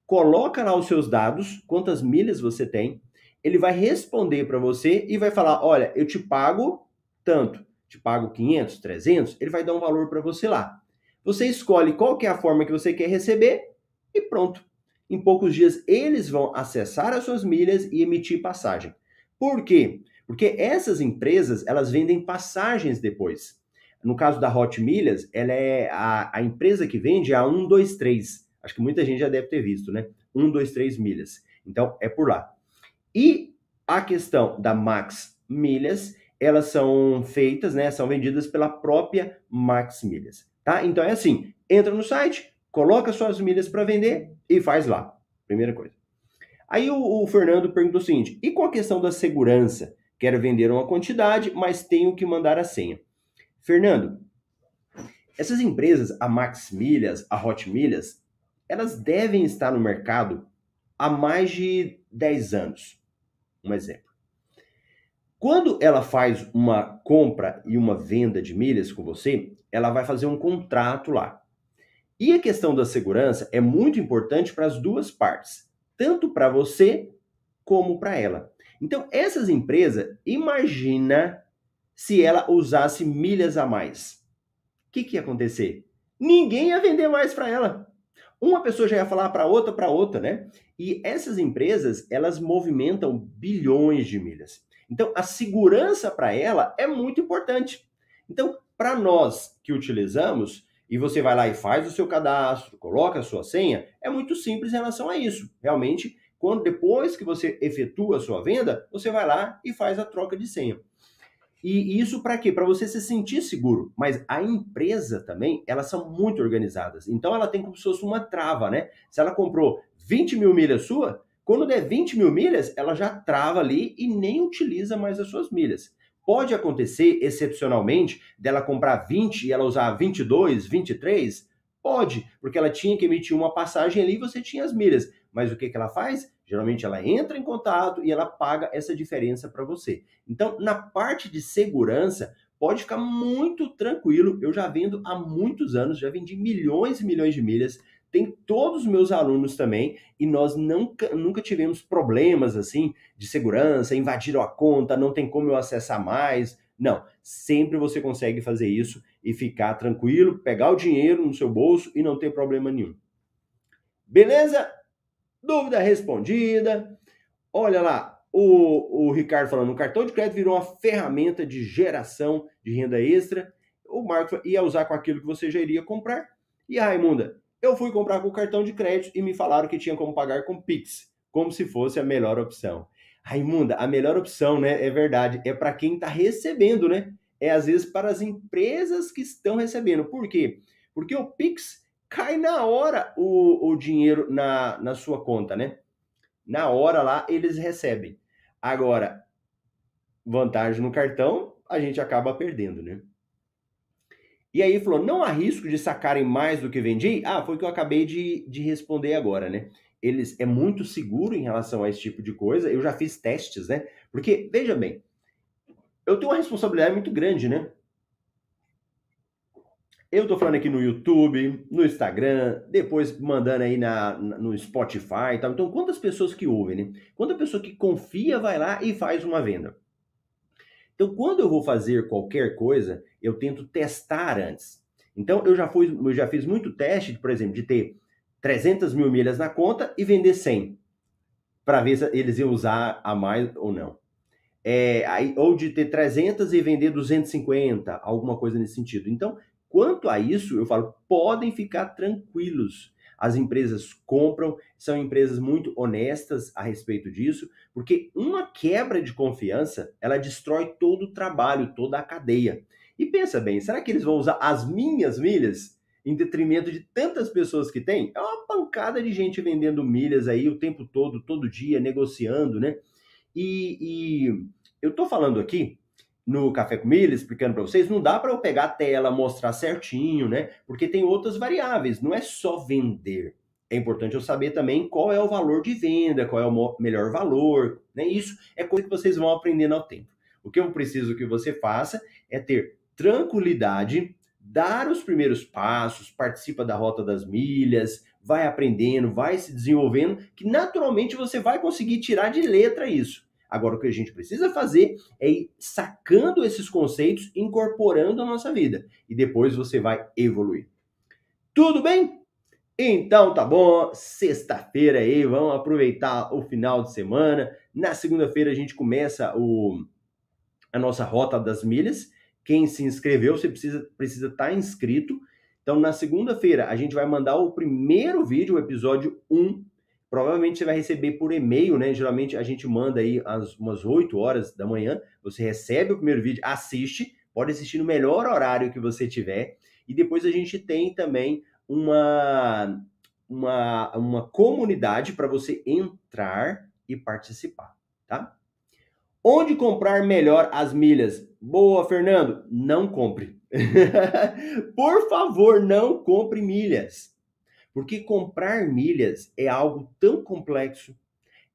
coloca 0.05 0.63
lá 0.63 0.75
os 0.75 0.87
seus 0.87 1.09
dados, 1.09 1.63
quantas 1.67 2.01
milhas 2.01 2.41
você 2.41 2.65
tem, 2.65 3.01
ele 3.43 3.57
vai 3.57 3.71
responder 3.71 4.45
para 4.45 4.59
você 4.59 5.05
e 5.07 5.17
vai 5.17 5.31
falar: 5.31 5.63
olha, 5.63 5.91
eu 5.95 6.05
te 6.05 6.19
pago 6.19 6.87
tanto, 7.23 7.65
te 7.87 7.99
pago 7.99 8.31
500, 8.31 8.79
300, 8.79 9.37
ele 9.39 9.51
vai 9.51 9.63
dar 9.63 9.73
um 9.73 9.79
valor 9.79 10.09
para 10.09 10.21
você 10.21 10.47
lá. 10.47 10.81
Você 11.23 11.45
escolhe 11.45 11.93
qual 11.93 12.17
que 12.17 12.25
é 12.25 12.29
a 12.29 12.37
forma 12.37 12.65
que 12.65 12.71
você 12.71 12.93
quer 12.93 13.07
receber 13.07 13.71
e 14.13 14.21
pronto. 14.21 14.63
Em 15.09 15.21
poucos 15.21 15.53
dias 15.53 15.83
eles 15.87 16.29
vão 16.29 16.55
acessar 16.55 17.13
as 17.13 17.23
suas 17.23 17.43
milhas 17.43 17.85
e 17.91 18.01
emitir 18.01 18.41
passagem. 18.41 18.95
Por 19.37 19.63
quê? 19.63 20.01
Porque 20.25 20.55
essas 20.57 21.01
empresas, 21.01 21.65
elas 21.67 21.91
vendem 21.91 22.21
passagens 22.21 22.99
depois. 22.99 23.59
No 24.03 24.15
caso 24.15 24.39
da 24.39 24.55
Hot 24.55 24.81
Milhas, 24.81 25.29
ela 25.31 25.51
é 25.51 25.89
a, 25.91 26.31
a 26.33 26.41
empresa 26.41 26.87
que 26.87 26.97
vende 26.97 27.33
a 27.33 27.43
123. 27.43 28.47
Acho 28.63 28.75
que 28.75 28.81
muita 28.81 29.05
gente 29.05 29.19
já 29.19 29.29
deve 29.29 29.47
ter 29.47 29.61
visto, 29.61 29.91
né? 29.91 30.07
123 30.33 30.97
milhas. 30.97 31.43
Então, 31.65 31.97
é 31.99 32.09
por 32.09 32.29
lá. 32.29 32.51
E 33.13 33.55
a 33.87 34.01
questão 34.01 34.59
da 34.59 34.73
Max 34.73 35.37
Milhas, 35.47 36.15
elas 36.39 36.65
são 36.67 37.23
feitas, 37.23 37.75
né? 37.75 37.91
São 37.91 38.07
vendidas 38.07 38.47
pela 38.47 38.69
própria 38.69 39.37
Max 39.49 40.03
Milhas, 40.03 40.47
tá? 40.63 40.85
Então 40.85 41.03
é 41.03 41.11
assim, 41.11 41.53
entra 41.69 41.93
no 41.93 42.03
site, 42.03 42.53
coloca 42.71 43.11
suas 43.11 43.39
milhas 43.41 43.67
para 43.67 43.83
vender 43.83 44.31
e 44.49 44.61
faz 44.61 44.87
lá. 44.87 45.15
Primeira 45.45 45.73
coisa. 45.73 45.93
Aí 46.69 46.89
o, 46.89 47.23
o 47.23 47.27
Fernando 47.27 47.73
perguntou 47.73 47.99
o 47.99 48.03
seguinte: 48.03 48.39
e 48.41 48.51
com 48.51 48.63
a 48.63 48.71
questão 48.71 49.01
da 49.01 49.11
segurança? 49.11 49.95
Quero 50.17 50.39
vender 50.39 50.71
uma 50.71 50.87
quantidade, 50.87 51.51
mas 51.53 51.83
tenho 51.83 52.15
que 52.15 52.25
mandar 52.25 52.57
a 52.59 52.63
senha. 52.63 52.99
Fernando, 53.59 54.19
essas 55.37 55.59
empresas, 55.59 56.15
a 56.21 56.29
Max 56.29 56.71
Milhas, 56.71 57.25
a 57.27 57.43
Hot 57.43 57.67
Milhas, 57.67 58.23
elas 58.69 58.99
devem 58.99 59.43
estar 59.43 59.71
no 59.71 59.79
mercado 59.79 60.47
há 60.97 61.09
mais 61.09 61.49
de 61.49 61.99
10 62.11 62.53
anos. 62.53 63.00
Um 63.63 63.73
exemplo. 63.73 64.11
Quando 65.37 65.79
ela 65.81 66.03
faz 66.03 66.47
uma 66.53 66.83
compra 67.03 67.63
e 67.65 67.77
uma 67.77 67.95
venda 67.95 68.41
de 68.41 68.53
milhas 68.53 68.91
com 68.91 69.03
você, 69.03 69.53
ela 69.71 69.89
vai 69.89 70.05
fazer 70.05 70.27
um 70.27 70.37
contrato 70.37 71.11
lá. 71.11 71.41
E 72.19 72.31
a 72.33 72.39
questão 72.39 72.75
da 72.75 72.85
segurança 72.85 73.49
é 73.51 73.59
muito 73.59 73.99
importante 73.99 74.53
para 74.53 74.67
as 74.67 74.79
duas 74.79 75.09
partes, 75.09 75.67
tanto 75.97 76.29
para 76.29 76.47
você 76.47 77.09
como 77.65 77.99
para 77.99 78.15
ela. 78.15 78.53
Então, 78.79 79.07
essas 79.11 79.49
empresas, 79.49 80.15
imagina 80.25 81.43
se 81.95 82.23
ela 82.23 82.49
usasse 82.49 83.03
milhas 83.05 83.57
a 83.57 83.65
mais. 83.65 84.23
O 84.87 84.91
que, 84.91 85.03
que 85.03 85.15
ia 85.15 85.21
acontecer? 85.21 85.87
Ninguém 86.19 86.69
ia 86.69 86.81
vender 86.81 87.07
mais 87.07 87.33
para 87.33 87.49
ela. 87.49 87.90
Uma 88.41 88.63
pessoa 88.63 88.87
já 88.87 88.95
ia 88.95 89.05
falar 89.05 89.29
para 89.29 89.45
outra, 89.45 89.71
para 89.71 89.87
outra, 89.87 90.19
né? 90.19 90.49
E 90.77 90.99
essas 91.05 91.37
empresas, 91.37 92.07
elas 92.09 92.39
movimentam 92.39 93.15
bilhões 93.15 94.07
de 94.07 94.19
milhas. 94.19 94.65
Então, 94.89 95.13
a 95.15 95.21
segurança 95.21 96.09
para 96.09 96.33
ela 96.33 96.75
é 96.75 96.87
muito 96.87 97.21
importante. 97.21 97.87
Então, 98.27 98.57
para 98.75 98.95
nós 98.95 99.55
que 99.61 99.71
utilizamos, 99.71 100.65
e 100.89 100.97
você 100.97 101.21
vai 101.21 101.35
lá 101.35 101.47
e 101.47 101.53
faz 101.53 101.87
o 101.87 101.91
seu 101.91 102.07
cadastro, 102.07 102.79
coloca 102.79 103.19
a 103.19 103.23
sua 103.23 103.43
senha, 103.43 103.85
é 104.03 104.09
muito 104.09 104.35
simples 104.35 104.73
em 104.73 104.77
relação 104.77 105.07
a 105.07 105.15
isso. 105.15 105.47
Realmente, 105.61 106.17
quando 106.39 106.63
depois 106.63 107.15
que 107.15 107.23
você 107.23 107.59
efetua 107.61 108.17
a 108.17 108.19
sua 108.19 108.43
venda, 108.43 108.87
você 108.91 109.11
vai 109.11 109.27
lá 109.27 109.61
e 109.63 109.71
faz 109.71 109.99
a 109.99 110.05
troca 110.05 110.35
de 110.35 110.47
senha. 110.47 110.79
E 111.63 111.99
isso 111.99 112.23
para 112.23 112.37
quê? 112.37 112.51
Para 112.51 112.65
você 112.65 112.87
se 112.87 112.99
sentir 113.01 113.41
seguro. 113.41 113.91
Mas 113.95 114.23
a 114.27 114.41
empresa 114.41 115.21
também, 115.21 115.63
elas 115.67 115.89
são 115.89 116.09
muito 116.09 116.41
organizadas. 116.41 117.07
Então 117.07 117.35
ela 117.35 117.47
tem 117.47 117.61
como 117.61 117.75
se 117.75 117.83
fosse 117.83 118.03
uma 118.03 118.19
trava, 118.19 118.69
né? 118.69 118.89
Se 119.09 119.21
ela 119.21 119.33
comprou 119.33 119.81
20 120.07 120.37
mil 120.37 120.53
milhas 120.53 120.83
sua, 120.83 121.23
quando 121.43 121.65
der 121.65 121.87
20 121.87 122.17
mil 122.17 122.31
milhas, 122.31 122.73
ela 122.77 122.95
já 122.95 123.09
trava 123.09 123.59
ali 123.59 123.95
e 123.97 124.07
nem 124.07 124.41
utiliza 124.41 124.95
mais 124.95 125.19
as 125.19 125.27
suas 125.27 125.51
milhas. 125.51 125.93
Pode 126.25 126.53
acontecer, 126.53 127.19
excepcionalmente, 127.21 128.21
dela 128.37 128.61
comprar 128.61 129.07
20 129.07 129.47
e 129.47 129.51
ela 129.51 129.63
usar 129.63 129.91
22, 129.91 130.67
23? 130.67 131.49
Pode, 131.81 132.29
porque 132.39 132.57
ela 132.57 132.69
tinha 132.69 132.95
que 132.95 133.05
emitir 133.05 133.35
uma 133.35 133.53
passagem 133.53 134.03
ali 134.03 134.13
e 134.15 134.19
você 134.19 134.39
tinha 134.39 134.63
as 134.63 134.73
milhas. 134.73 135.11
Mas 135.31 135.51
o 135.51 135.55
que, 135.55 135.69
que 135.69 135.75
ela 135.75 135.89
faz? 135.89 136.31
Geralmente 136.51 136.85
ela 136.85 137.01
entra 137.01 137.37
em 137.37 137.43
contato 137.43 138.03
e 138.03 138.11
ela 138.11 138.25
paga 138.25 138.69
essa 138.73 138.93
diferença 138.93 139.47
para 139.47 139.63
você. 139.63 140.03
Então, 140.27 140.59
na 140.59 140.75
parte 140.75 141.31
de 141.31 141.41
segurança, 141.41 142.35
pode 142.59 142.81
ficar 142.81 142.97
muito 142.97 143.69
tranquilo. 143.69 144.37
Eu 144.41 144.51
já 144.51 144.67
vendo 144.67 145.01
há 145.05 145.17
muitos 145.17 145.77
anos, 145.77 145.97
já 145.97 146.09
vendi 146.09 146.35
milhões 146.35 146.99
e 146.99 147.05
milhões 147.05 147.33
de 147.33 147.41
milhas. 147.41 147.79
Tem 148.11 148.35
todos 148.45 148.81
os 148.81 148.85
meus 148.85 149.13
alunos 149.13 149.55
também 149.55 149.97
e 150.19 150.27
nós 150.27 150.57
nunca, 150.57 151.15
nunca 151.15 151.41
tivemos 151.41 151.81
problemas 151.81 152.57
assim 152.57 152.93
de 153.17 153.27
segurança, 153.27 153.95
invadiram 153.95 154.41
a 154.41 154.47
conta, 154.49 154.97
não 154.97 155.13
tem 155.13 155.29
como 155.29 155.51
eu 155.51 155.55
acessar 155.55 156.03
mais. 156.03 156.59
Não, 156.77 157.01
sempre 157.23 157.77
você 157.77 158.01
consegue 158.01 158.41
fazer 158.41 158.67
isso 158.67 159.01
e 159.23 159.33
ficar 159.33 159.75
tranquilo, 159.75 160.39
pegar 160.39 160.69
o 160.71 160.75
dinheiro 160.75 161.25
no 161.25 161.33
seu 161.33 161.49
bolso 161.49 161.89
e 161.95 162.03
não 162.03 162.19
ter 162.19 162.33
problema 162.33 162.69
nenhum. 162.69 162.93
Beleza? 164.05 164.80
Dúvida 165.41 165.79
respondida. 165.79 166.97
Olha 167.51 167.81
lá, 167.81 168.21
o, 168.31 169.07
o 169.07 169.11
Ricardo 169.11 169.49
falando, 169.49 169.71
o 169.71 169.75
cartão 169.75 170.05
de 170.05 170.13
crédito 170.13 170.35
virou 170.35 170.55
uma 170.55 170.63
ferramenta 170.63 171.45
de 171.45 171.63
geração 171.63 172.47
de 172.63 172.73
renda 172.73 173.01
extra. 173.01 173.53
O 173.85 174.03
Marco 174.03 174.39
ia 174.45 174.63
usar 174.63 174.85
com 174.85 174.93
aquilo 174.93 175.19
que 175.19 175.25
você 175.25 175.51
já 175.51 175.59
iria 175.59 175.83
comprar. 175.83 176.29
E 176.69 176.79
a 176.79 176.85
Raimunda, 176.85 177.41
eu 177.61 177.75
fui 177.75 177.91
comprar 177.91 178.21
com 178.21 178.29
o 178.29 178.31
cartão 178.31 178.63
de 178.63 178.71
crédito 178.71 179.15
e 179.15 179.21
me 179.21 179.33
falaram 179.33 179.67
que 179.67 179.77
tinha 179.77 179.95
como 179.95 180.13
pagar 180.13 180.45
com 180.45 180.61
Pix, 180.61 181.11
como 181.31 181.51
se 181.51 181.65
fosse 181.65 181.99
a 181.99 182.03
melhor 182.03 182.39
opção. 182.39 182.87
Raimunda, 183.23 183.75
a 183.75 183.85
melhor 183.85 184.17
opção, 184.17 184.59
né? 184.59 184.83
É 184.85 184.89
verdade, 184.89 185.41
é 185.45 185.53
para 185.53 185.73
quem 185.73 185.95
está 185.95 186.07
recebendo, 186.07 186.87
né? 186.87 187.13
É 187.39 187.51
às 187.51 187.65
vezes 187.65 187.85
para 187.85 188.09
as 188.09 188.21
empresas 188.21 189.11
que 189.11 189.21
estão 189.21 189.57
recebendo. 189.57 190.05
Por 190.05 190.27
quê? 190.29 190.59
Porque 190.93 191.15
o 191.15 191.25
Pix 191.25 191.85
cai 192.11 192.37
na 192.37 192.63
hora 192.65 193.11
o, 193.17 193.71
o 193.71 193.75
dinheiro 193.75 194.31
na, 194.31 194.77
na 194.79 194.93
sua 194.93 195.23
conta, 195.23 195.55
né? 195.55 195.79
Na 196.45 196.69
hora 196.69 197.01
lá 197.01 197.25
eles 197.27 197.57
recebem. 197.57 198.19
Agora, 198.61 199.23
vantagem 200.23 200.81
no 200.81 200.91
cartão, 200.91 201.55
a 201.67 201.79
gente 201.79 201.99
acaba 201.99 202.35
perdendo, 202.35 202.83
né? 202.83 203.01
E 204.53 204.61
aí 204.61 204.79
falou: 204.79 205.03
não 205.03 205.23
há 205.23 205.31
risco 205.31 205.67
de 205.67 205.77
sacarem 205.79 206.23
mais 206.23 206.59
do 206.59 206.69
que 206.69 206.81
vendi? 206.81 207.23
Ah, 207.25 207.43
foi 207.43 207.55
o 207.55 207.57
que 207.57 207.65
eu 207.65 207.69
acabei 207.69 208.05
de, 208.05 208.45
de 208.47 208.61
responder 208.61 209.15
agora, 209.15 209.49
né? 209.49 209.71
eles 210.01 210.39
é 210.39 210.45
muito 210.45 210.83
seguro 210.83 211.35
em 211.35 211.43
relação 211.43 211.83
a 211.83 211.89
esse 211.89 211.99
tipo 211.99 212.21
de 212.21 212.33
coisa. 212.33 212.69
Eu 212.69 212.81
já 212.81 212.91
fiz 212.91 213.17
testes, 213.17 213.67
né? 213.67 213.87
Porque, 214.11 214.49
veja 214.51 214.75
bem, 214.75 215.03
eu 216.05 216.17
tenho 216.17 216.31
uma 216.31 216.37
responsabilidade 216.37 216.93
muito 216.93 217.11
grande, 217.11 217.47
né? 217.47 217.69
Eu 220.11 220.27
tô 220.27 220.37
falando 220.37 220.55
aqui 220.55 220.69
no 220.69 220.81
YouTube, 220.81 221.65
no 221.71 221.85
Instagram, 221.85 222.63
depois 222.69 223.17
mandando 223.17 223.63
aí 223.63 223.77
na, 223.77 224.17
no 224.17 224.57
Spotify 224.57 225.35
e 225.35 225.37
tal. 225.39 225.53
Então, 225.53 225.71
quantas 225.71 225.97
pessoas 225.97 226.33
que 226.33 226.45
ouvem, 226.45 226.75
né? 226.75 226.99
Quanta 227.15 227.33
pessoa 227.33 227.63
que 227.63 227.73
confia 227.73 228.37
vai 228.37 228.59
lá 228.59 228.83
e 228.83 228.93
faz 228.93 229.23
uma 229.23 229.41
venda. 229.41 229.77
Então, 230.93 231.15
quando 231.15 231.39
eu 231.39 231.49
vou 231.49 231.63
fazer 231.63 232.09
qualquer 232.09 232.57
coisa, 232.57 233.01
eu 233.21 233.35
tento 233.35 233.65
testar 233.65 234.37
antes. 234.37 234.83
Então, 235.15 235.43
eu 235.45 235.55
já, 235.55 235.69
fui, 235.69 235.87
eu 235.87 236.13
já 236.13 236.27
fiz 236.27 236.45
muito 236.45 236.75
teste, 236.75 237.13
por 237.13 237.29
exemplo, 237.29 237.55
de 237.55 237.63
ter 237.63 237.97
300 238.41 238.93
mil 238.93 239.09
milhas 239.09 239.37
na 239.37 239.47
conta 239.47 239.93
e 239.97 240.03
vender 240.03 240.33
100, 240.33 240.77
para 241.63 241.81
ver 241.81 241.97
se 241.97 242.09
eles 242.11 242.37
iam 242.37 242.51
usar 242.51 242.99
a 243.01 243.15
mais 243.15 243.55
ou 243.55 243.71
não. 243.71 243.97
É, 244.63 245.05
aí, 245.05 245.33
ou 245.37 245.55
de 245.55 245.69
ter 245.69 245.85
300 245.85 246.53
e 246.53 246.61
vender 246.61 246.91
250, 246.91 247.93
alguma 248.03 248.37
coisa 248.37 248.59
nesse 248.59 248.75
sentido. 248.75 249.09
Então, 249.09 249.37
quanto 249.71 250.09
a 250.09 250.19
isso, 250.19 250.57
eu 250.57 250.65
falo, 250.65 250.93
podem 251.07 251.51
ficar 251.51 251.85
tranquilos. 251.85 252.93
As 253.17 253.35
empresas 253.35 253.93
compram, 254.05 254.57
são 254.77 254.97
empresas 254.97 255.39
muito 255.39 255.71
honestas 255.77 256.51
a 256.55 256.61
respeito 256.61 257.09
disso, 257.09 257.49
porque 257.73 258.11
uma 258.13 258.45
quebra 258.47 259.01
de 259.01 259.13
confiança, 259.13 259.93
ela 260.01 260.17
destrói 260.17 260.73
todo 260.79 261.03
o 261.03 261.13
trabalho, 261.13 261.73
toda 261.73 261.97
a 261.97 262.03
cadeia. 262.03 262.65
E 262.99 263.05
pensa 263.05 263.39
bem, 263.39 263.61
será 263.61 263.79
que 263.79 263.91
eles 263.91 264.03
vão 264.03 264.15
usar 264.15 264.37
as 264.41 264.69
minhas 264.69 265.17
milhas 265.17 265.79
em 266.03 266.15
detrimento 266.15 266.71
de 266.71 266.81
tantas 266.93 267.29
pessoas 267.29 267.71
que 267.71 267.79
tem? 267.79 268.11
É 268.13 268.19
uma 268.19 268.45
pancada 268.45 269.01
de 269.01 269.13
gente 269.13 269.39
vendendo 269.39 269.83
milhas 269.83 270.27
aí 270.27 270.49
o 270.49 270.59
tempo 270.59 270.85
todo, 270.85 271.21
todo 271.21 271.49
dia, 271.49 271.79
negociando, 271.79 272.59
né? 272.59 272.77
E, 273.35 273.77
e 273.79 274.45
eu 274.81 274.91
tô 274.93 275.05
falando 275.05 275.39
aqui 275.39 275.79
no 276.25 276.51
Café 276.53 276.77
com 276.77 276.87
Milha, 276.87 277.13
explicando 277.13 277.53
para 277.53 277.63
vocês, 277.63 277.89
não 277.89 278.01
dá 278.01 278.19
para 278.19 278.31
eu 278.31 278.37
pegar 278.37 278.65
a 278.65 278.69
tela, 278.69 279.11
mostrar 279.11 279.53
certinho, 279.53 280.29
né? 280.29 280.51
Porque 280.67 280.87
tem 280.87 281.03
outras 281.03 281.37
variáveis, 281.37 282.01
não 282.01 282.13
é 282.13 282.21
só 282.21 282.57
vender. 282.57 283.35
É 283.69 283.75
importante 283.75 284.15
eu 284.15 284.21
saber 284.21 284.51
também 284.51 284.87
qual 284.87 285.11
é 285.11 285.21
o 285.21 285.29
valor 285.29 285.61
de 285.61 285.73
venda, 285.73 286.25
qual 286.25 286.41
é 286.41 286.45
o 286.45 286.75
melhor 286.79 287.11
valor, 287.11 287.81
né? 287.95 288.05
Isso 288.05 288.35
é 288.55 288.63
coisa 288.63 288.83
que 288.83 288.89
vocês 288.89 289.15
vão 289.15 289.29
aprendendo 289.29 289.73
ao 289.73 289.83
tempo. 289.83 290.07
O 290.43 290.51
que 290.51 290.59
eu 290.59 290.71
preciso 290.71 291.15
que 291.15 291.25
você 291.25 291.53
faça 291.53 292.01
é 292.29 292.39
ter 292.39 292.77
tranquilidade, 292.95 294.15
dar 294.39 294.89
os 294.89 295.03
primeiros 295.03 295.43
passos, 295.43 296.11
participa 296.11 296.65
da 296.65 296.75
rota 296.75 297.03
das 297.03 297.25
milhas, 297.25 298.03
vai 298.21 298.45
aprendendo, 298.45 299.13
vai 299.13 299.37
se 299.37 299.53
desenvolvendo, 299.53 300.17
que 300.35 300.45
naturalmente 300.45 301.15
você 301.15 301.39
vai 301.39 301.59
conseguir 301.59 301.99
tirar 301.99 302.29
de 302.29 302.41
letra 302.41 302.87
isso. 302.87 303.25
Agora, 303.51 303.75
o 303.75 303.79
que 303.79 303.87
a 303.87 303.91
gente 303.91 304.13
precisa 304.13 304.49
fazer 304.49 304.95
é 305.19 305.29
ir 305.29 305.51
sacando 305.59 306.45
esses 306.45 306.69
conceitos, 306.69 307.29
incorporando 307.35 308.21
a 308.21 308.25
nossa 308.25 308.53
vida. 308.53 308.85
E 309.09 309.13
depois 309.13 309.57
você 309.57 309.77
vai 309.77 310.07
evoluir. 310.15 310.69
Tudo 311.53 311.83
bem? 311.83 312.21
Então 312.79 313.33
tá 313.33 313.43
bom, 313.43 313.91
sexta-feira 313.93 314.99
aí, 314.99 315.25
vamos 315.25 315.53
aproveitar 315.53 316.33
o 316.33 316.41
final 316.41 316.81
de 316.81 316.93
semana. 316.93 317.51
Na 317.75 317.93
segunda-feira 317.93 318.49
a 318.49 318.55
gente 318.55 318.73
começa 318.73 319.37
o, 319.37 319.85
a 320.71 320.79
nossa 320.79 321.03
rota 321.03 321.37
das 321.37 321.61
milhas. 321.61 322.09
Quem 322.45 322.65
se 322.65 322.83
inscreveu, 322.83 323.37
você 323.37 323.49
precisa 323.49 323.87
precisa 323.97 324.27
estar 324.27 324.47
tá 324.47 324.53
inscrito. 324.53 325.19
Então, 325.61 325.79
na 325.79 325.93
segunda-feira, 325.93 326.69
a 326.69 326.75
gente 326.75 326.95
vai 326.95 327.05
mandar 327.05 327.35
o 327.35 327.51
primeiro 327.51 328.25
vídeo, 328.25 328.55
o 328.55 328.59
episódio 328.59 329.21
1 329.29 329.63
Provavelmente 330.11 330.59
você 330.59 330.65
vai 330.65 330.75
receber 330.75 331.13
por 331.13 331.31
e-mail, 331.31 331.77
né? 331.77 331.93
Geralmente 331.93 332.35
a 332.35 332.43
gente 332.43 332.67
manda 332.67 332.99
aí 332.99 333.21
às 333.23 333.57
umas 333.57 333.85
8 333.85 334.17
horas 334.17 334.53
da 334.53 334.67
manhã. 334.67 334.99
Você 335.23 335.41
recebe 335.41 335.93
o 335.93 335.95
primeiro 335.95 336.21
vídeo, 336.21 336.41
assiste, 336.43 337.15
pode 337.33 337.51
assistir 337.53 337.77
no 337.77 337.85
melhor 337.85 338.25
horário 338.27 338.73
que 338.73 338.79
você 338.79 339.07
tiver. 339.07 339.57
E 339.87 339.93
depois 339.93 340.25
a 340.25 340.29
gente 340.29 340.59
tem 340.59 340.93
também 340.93 341.43
uma, 341.65 342.83
uma, 343.29 343.97
uma 343.97 344.27
comunidade 344.27 345.13
para 345.13 345.29
você 345.29 345.63
entrar 345.65 346.69
e 346.89 346.97
participar, 346.97 347.73
tá? 348.05 348.35
Onde 349.23 349.55
comprar 349.55 350.05
melhor 350.05 350.49
as 350.51 350.73
milhas? 350.73 351.25
Boa, 351.39 351.87
Fernando. 351.87 352.43
Não 352.51 352.85
compre. 352.85 353.39
Por 354.75 355.07
favor, 355.07 355.61
não 355.61 356.03
compre 356.03 356.41
milhas. 356.41 357.10
Porque 357.73 358.01
comprar 358.01 358.67
milhas 358.67 359.31
é 359.37 359.47
algo 359.47 359.91
tão 359.99 360.23
complexo. 360.23 360.95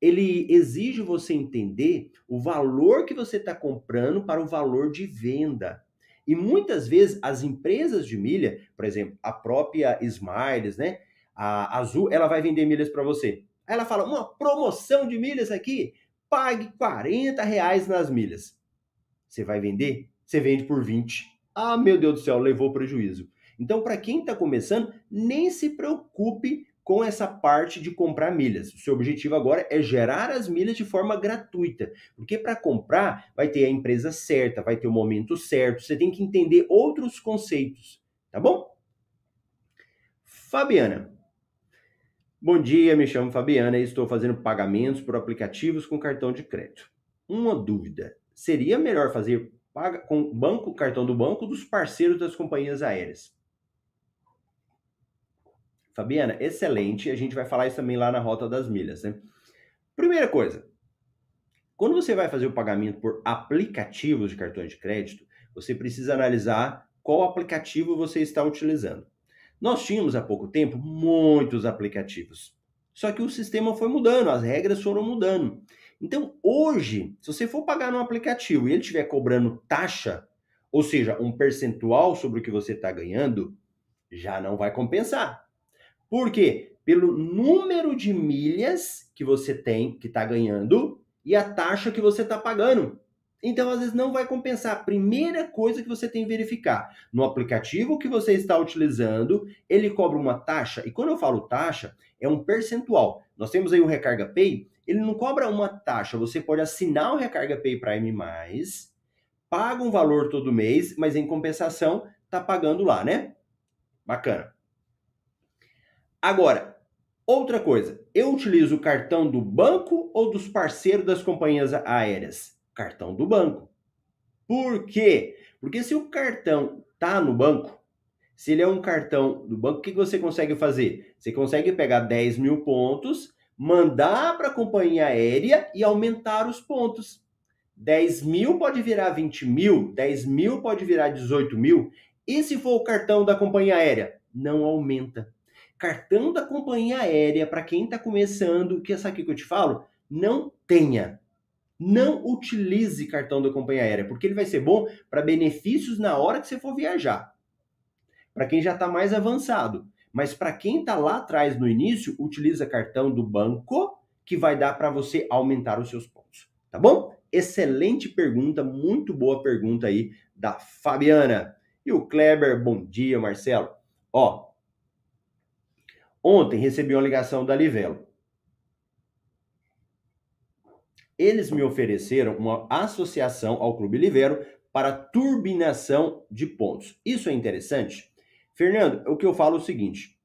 Ele 0.00 0.46
exige 0.50 1.02
você 1.02 1.34
entender 1.34 2.10
o 2.28 2.38
valor 2.38 3.04
que 3.04 3.14
você 3.14 3.36
está 3.36 3.54
comprando 3.54 4.24
para 4.24 4.42
o 4.42 4.46
valor 4.46 4.90
de 4.90 5.06
venda. 5.06 5.82
E 6.26 6.34
muitas 6.34 6.88
vezes 6.88 7.18
as 7.22 7.42
empresas 7.42 8.06
de 8.06 8.16
milha, 8.16 8.60
por 8.76 8.84
exemplo, 8.84 9.16
a 9.22 9.32
própria 9.32 9.98
Smiles, 10.02 10.76
né? 10.76 11.00
A 11.34 11.78
Azul, 11.78 12.10
ela 12.10 12.26
vai 12.26 12.42
vender 12.42 12.64
milhas 12.66 12.88
para 12.88 13.02
você. 13.02 13.44
Aí 13.66 13.74
ela 13.74 13.84
fala: 13.84 14.04
uma 14.04 14.24
promoção 14.24 15.06
de 15.06 15.18
milhas 15.18 15.50
aqui, 15.50 15.94
pague 16.28 16.72
40 16.76 17.42
reais 17.42 17.86
nas 17.86 18.10
milhas. 18.10 18.58
Você 19.28 19.44
vai 19.44 19.60
vender? 19.60 20.08
Você 20.24 20.40
vende 20.40 20.64
por 20.64 20.82
20. 20.82 21.26
Ah, 21.54 21.76
meu 21.76 21.96
Deus 21.98 22.14
do 22.14 22.20
céu, 22.20 22.38
levou 22.38 22.72
prejuízo. 22.72 23.28
Então, 23.58 23.82
para 23.82 23.96
quem 23.96 24.20
está 24.20 24.34
começando, 24.34 24.92
nem 25.10 25.50
se 25.50 25.70
preocupe 25.70 26.66
com 26.86 27.02
essa 27.02 27.26
parte 27.26 27.80
de 27.80 27.90
comprar 27.90 28.30
milhas. 28.30 28.72
O 28.72 28.78
seu 28.78 28.94
objetivo 28.94 29.34
agora 29.34 29.66
é 29.68 29.82
gerar 29.82 30.30
as 30.30 30.48
milhas 30.48 30.76
de 30.76 30.84
forma 30.84 31.16
gratuita, 31.16 31.90
porque 32.14 32.38
para 32.38 32.54
comprar 32.54 33.32
vai 33.34 33.48
ter 33.48 33.64
a 33.64 33.68
empresa 33.68 34.12
certa, 34.12 34.62
vai 34.62 34.76
ter 34.76 34.86
o 34.86 34.92
momento 34.92 35.36
certo, 35.36 35.82
você 35.82 35.96
tem 35.96 36.12
que 36.12 36.22
entender 36.22 36.64
outros 36.68 37.18
conceitos, 37.18 38.00
tá 38.30 38.38
bom? 38.38 38.72
Fabiana. 40.24 41.12
Bom 42.40 42.62
dia, 42.62 42.94
me 42.94 43.04
chamo 43.04 43.32
Fabiana 43.32 43.76
e 43.78 43.82
estou 43.82 44.06
fazendo 44.06 44.40
pagamentos 44.40 45.00
por 45.00 45.16
aplicativos 45.16 45.86
com 45.86 45.98
cartão 45.98 46.32
de 46.32 46.44
crédito. 46.44 46.88
Uma 47.28 47.56
dúvida: 47.56 48.16
seria 48.32 48.78
melhor 48.78 49.12
fazer 49.12 49.52
com 50.06 50.32
banco, 50.32 50.72
cartão 50.72 51.04
do 51.04 51.16
banco 51.16 51.46
dos 51.46 51.64
parceiros 51.64 52.16
das 52.16 52.36
companhias 52.36 52.80
aéreas? 52.80 53.35
Fabiana, 55.96 56.36
excelente. 56.38 57.10
A 57.10 57.16
gente 57.16 57.34
vai 57.34 57.46
falar 57.46 57.66
isso 57.66 57.76
também 57.76 57.96
lá 57.96 58.12
na 58.12 58.18
Rota 58.18 58.46
das 58.46 58.68
Milhas, 58.68 59.02
né? 59.02 59.18
Primeira 59.96 60.28
coisa, 60.28 60.68
quando 61.74 61.94
você 61.94 62.14
vai 62.14 62.28
fazer 62.28 62.44
o 62.44 62.52
pagamento 62.52 63.00
por 63.00 63.22
aplicativos 63.24 64.30
de 64.30 64.36
cartões 64.36 64.72
de 64.72 64.76
crédito, 64.76 65.24
você 65.54 65.74
precisa 65.74 66.12
analisar 66.12 66.86
qual 67.02 67.22
aplicativo 67.22 67.96
você 67.96 68.20
está 68.20 68.44
utilizando. 68.44 69.06
Nós 69.58 69.86
tínhamos 69.86 70.14
há 70.14 70.20
pouco 70.20 70.48
tempo 70.48 70.76
muitos 70.76 71.64
aplicativos. 71.64 72.54
Só 72.92 73.10
que 73.10 73.22
o 73.22 73.30
sistema 73.30 73.74
foi 73.74 73.88
mudando, 73.88 74.28
as 74.28 74.42
regras 74.42 74.82
foram 74.82 75.02
mudando. 75.02 75.62
Então, 75.98 76.36
hoje, 76.42 77.16
se 77.22 77.32
você 77.32 77.48
for 77.48 77.64
pagar 77.64 77.90
no 77.90 78.00
aplicativo 78.00 78.68
e 78.68 78.72
ele 78.72 78.82
estiver 78.82 79.04
cobrando 79.04 79.62
taxa, 79.66 80.28
ou 80.70 80.82
seja, 80.82 81.16
um 81.18 81.32
percentual 81.32 82.14
sobre 82.14 82.40
o 82.40 82.42
que 82.42 82.50
você 82.50 82.74
está 82.74 82.92
ganhando, 82.92 83.56
já 84.12 84.42
não 84.42 84.58
vai 84.58 84.70
compensar. 84.70 85.45
Por 86.08 86.30
quê? 86.30 86.76
Pelo 86.84 87.16
número 87.16 87.96
de 87.96 88.12
milhas 88.12 89.10
que 89.14 89.24
você 89.24 89.54
tem, 89.54 89.98
que 89.98 90.06
está 90.06 90.24
ganhando, 90.24 91.00
e 91.24 91.34
a 91.34 91.42
taxa 91.42 91.90
que 91.90 92.00
você 92.00 92.22
está 92.22 92.38
pagando. 92.38 93.00
Então, 93.42 93.68
às 93.70 93.80
vezes, 93.80 93.94
não 93.94 94.12
vai 94.12 94.26
compensar. 94.26 94.72
A 94.72 94.82
primeira 94.82 95.44
coisa 95.44 95.82
que 95.82 95.88
você 95.88 96.08
tem 96.08 96.22
que 96.22 96.28
verificar, 96.28 96.90
no 97.12 97.24
aplicativo 97.24 97.98
que 97.98 98.08
você 98.08 98.32
está 98.32 98.56
utilizando, 98.56 99.46
ele 99.68 99.90
cobra 99.90 100.18
uma 100.18 100.38
taxa. 100.38 100.82
E 100.86 100.90
quando 100.90 101.10
eu 101.10 101.18
falo 101.18 101.42
taxa, 101.42 101.96
é 102.20 102.28
um 102.28 102.42
percentual. 102.42 103.22
Nós 103.36 103.50
temos 103.50 103.72
aí 103.72 103.80
o 103.80 103.86
Recarga 103.86 104.26
Pay, 104.26 104.68
ele 104.86 105.00
não 105.00 105.14
cobra 105.14 105.48
uma 105.48 105.68
taxa. 105.68 106.16
Você 106.16 106.40
pode 106.40 106.60
assinar 106.60 107.12
o 107.12 107.16
Recarga 107.16 107.56
Pay 107.56 107.78
Prime+, 107.78 108.16
paga 109.50 109.82
um 109.82 109.90
valor 109.90 110.28
todo 110.28 110.52
mês, 110.52 110.96
mas 110.96 111.14
em 111.14 111.26
compensação, 111.26 112.06
tá 112.30 112.40
pagando 112.40 112.84
lá, 112.84 113.04
né? 113.04 113.34
Bacana. 114.04 114.55
Agora, 116.20 116.78
outra 117.26 117.60
coisa, 117.60 118.00
eu 118.14 118.32
utilizo 118.32 118.76
o 118.76 118.80
cartão 118.80 119.30
do 119.30 119.40
banco 119.40 120.10
ou 120.14 120.30
dos 120.30 120.48
parceiros 120.48 121.04
das 121.04 121.22
companhias 121.22 121.72
aéreas? 121.74 122.58
Cartão 122.74 123.14
do 123.14 123.26
banco. 123.26 123.70
Por 124.46 124.86
quê? 124.86 125.36
Porque 125.60 125.82
se 125.82 125.94
o 125.94 126.08
cartão 126.08 126.84
tá 126.98 127.20
no 127.20 127.34
banco, 127.34 127.82
se 128.34 128.52
ele 128.52 128.62
é 128.62 128.68
um 128.68 128.80
cartão 128.80 129.46
do 129.46 129.56
banco, 129.56 129.78
o 129.78 129.82
que 129.82 129.92
você 129.92 130.18
consegue 130.18 130.54
fazer? 130.54 131.14
Você 131.18 131.32
consegue 131.32 131.72
pegar 131.72 132.00
10 132.00 132.38
mil 132.38 132.62
pontos, 132.62 133.34
mandar 133.56 134.36
para 134.36 134.48
a 134.48 134.54
companhia 134.54 135.06
aérea 135.06 135.70
e 135.74 135.82
aumentar 135.82 136.48
os 136.48 136.60
pontos. 136.60 137.24
10 137.74 138.22
mil 138.22 138.58
pode 138.58 138.80
virar 138.82 139.10
20 139.10 139.46
mil, 139.46 139.92
10 139.94 140.24
mil 140.26 140.62
pode 140.62 140.84
virar 140.84 141.08
18 141.08 141.56
mil. 141.58 141.90
E 142.26 142.42
se 142.42 142.56
for 142.56 142.76
o 142.76 142.84
cartão 142.84 143.24
da 143.24 143.34
companhia 143.34 143.76
aérea? 143.76 144.20
Não 144.34 144.64
aumenta. 144.64 145.34
Cartão 145.78 146.32
da 146.32 146.44
companhia 146.44 147.00
aérea, 147.00 147.46
para 147.46 147.62
quem 147.62 147.84
está 147.84 147.98
começando, 147.98 148.80
que 148.80 148.92
essa 148.92 149.08
aqui 149.08 149.24
que 149.24 149.30
eu 149.30 149.34
te 149.34 149.44
falo, 149.44 149.84
não 150.10 150.52
tenha. 150.66 151.20
Não 151.78 152.24
utilize 152.24 153.06
cartão 153.06 153.42
da 153.42 153.52
companhia 153.52 153.82
aérea, 153.82 154.08
porque 154.08 154.26
ele 154.26 154.34
vai 154.34 154.46
ser 154.46 154.60
bom 154.60 154.88
para 155.10 155.20
benefícios 155.20 155.98
na 155.98 156.16
hora 156.16 156.40
que 156.40 156.46
você 156.46 156.58
for 156.58 156.74
viajar. 156.74 157.34
Para 158.32 158.46
quem 158.46 158.62
já 158.62 158.72
está 158.72 158.88
mais 158.88 159.12
avançado. 159.12 159.86
Mas 160.12 160.32
para 160.32 160.52
quem 160.52 160.80
está 160.80 160.96
lá 160.96 161.18
atrás 161.18 161.58
no 161.58 161.68
início, 161.68 162.16
utiliza 162.18 162.64
cartão 162.64 163.10
do 163.10 163.22
banco, 163.22 163.98
que 164.24 164.36
vai 164.36 164.58
dar 164.58 164.72
para 164.74 164.90
você 164.90 165.26
aumentar 165.30 165.78
os 165.78 165.90
seus 165.90 166.06
pontos. 166.06 166.48
Tá 166.70 166.78
bom? 166.78 167.14
Excelente 167.30 168.08
pergunta, 168.08 168.64
muito 168.64 169.12
boa 169.12 169.42
pergunta 169.42 169.86
aí 169.86 170.10
da 170.34 170.54
Fabiana. 170.54 171.54
E 171.84 171.92
o 171.92 172.06
Kleber, 172.06 172.62
bom 172.62 172.84
dia, 172.84 173.20
Marcelo. 173.20 173.68
Ó, 174.12 174.45
ontem 176.26 176.58
recebi 176.58 176.92
uma 176.94 177.02
ligação 177.02 177.44
da 177.44 177.54
Livelo. 177.54 178.04
Eles 181.16 181.50
me 181.50 181.62
ofereceram 181.62 182.36
uma 182.36 182.66
associação 182.68 183.54
ao 183.62 183.76
Clube 183.76 183.96
Livelo 183.96 184.44
para 184.72 184.92
turbinação 184.92 186.26
de 186.28 186.44
pontos. 186.44 187.00
Isso 187.04 187.30
é 187.30 187.32
interessante? 187.32 188.12
Fernando, 188.52 189.06
o 189.08 189.16
que 189.16 189.24
eu 189.24 189.32
falo 189.32 189.56
é 189.56 189.60
o 189.60 189.62
seguinte: 189.62 190.18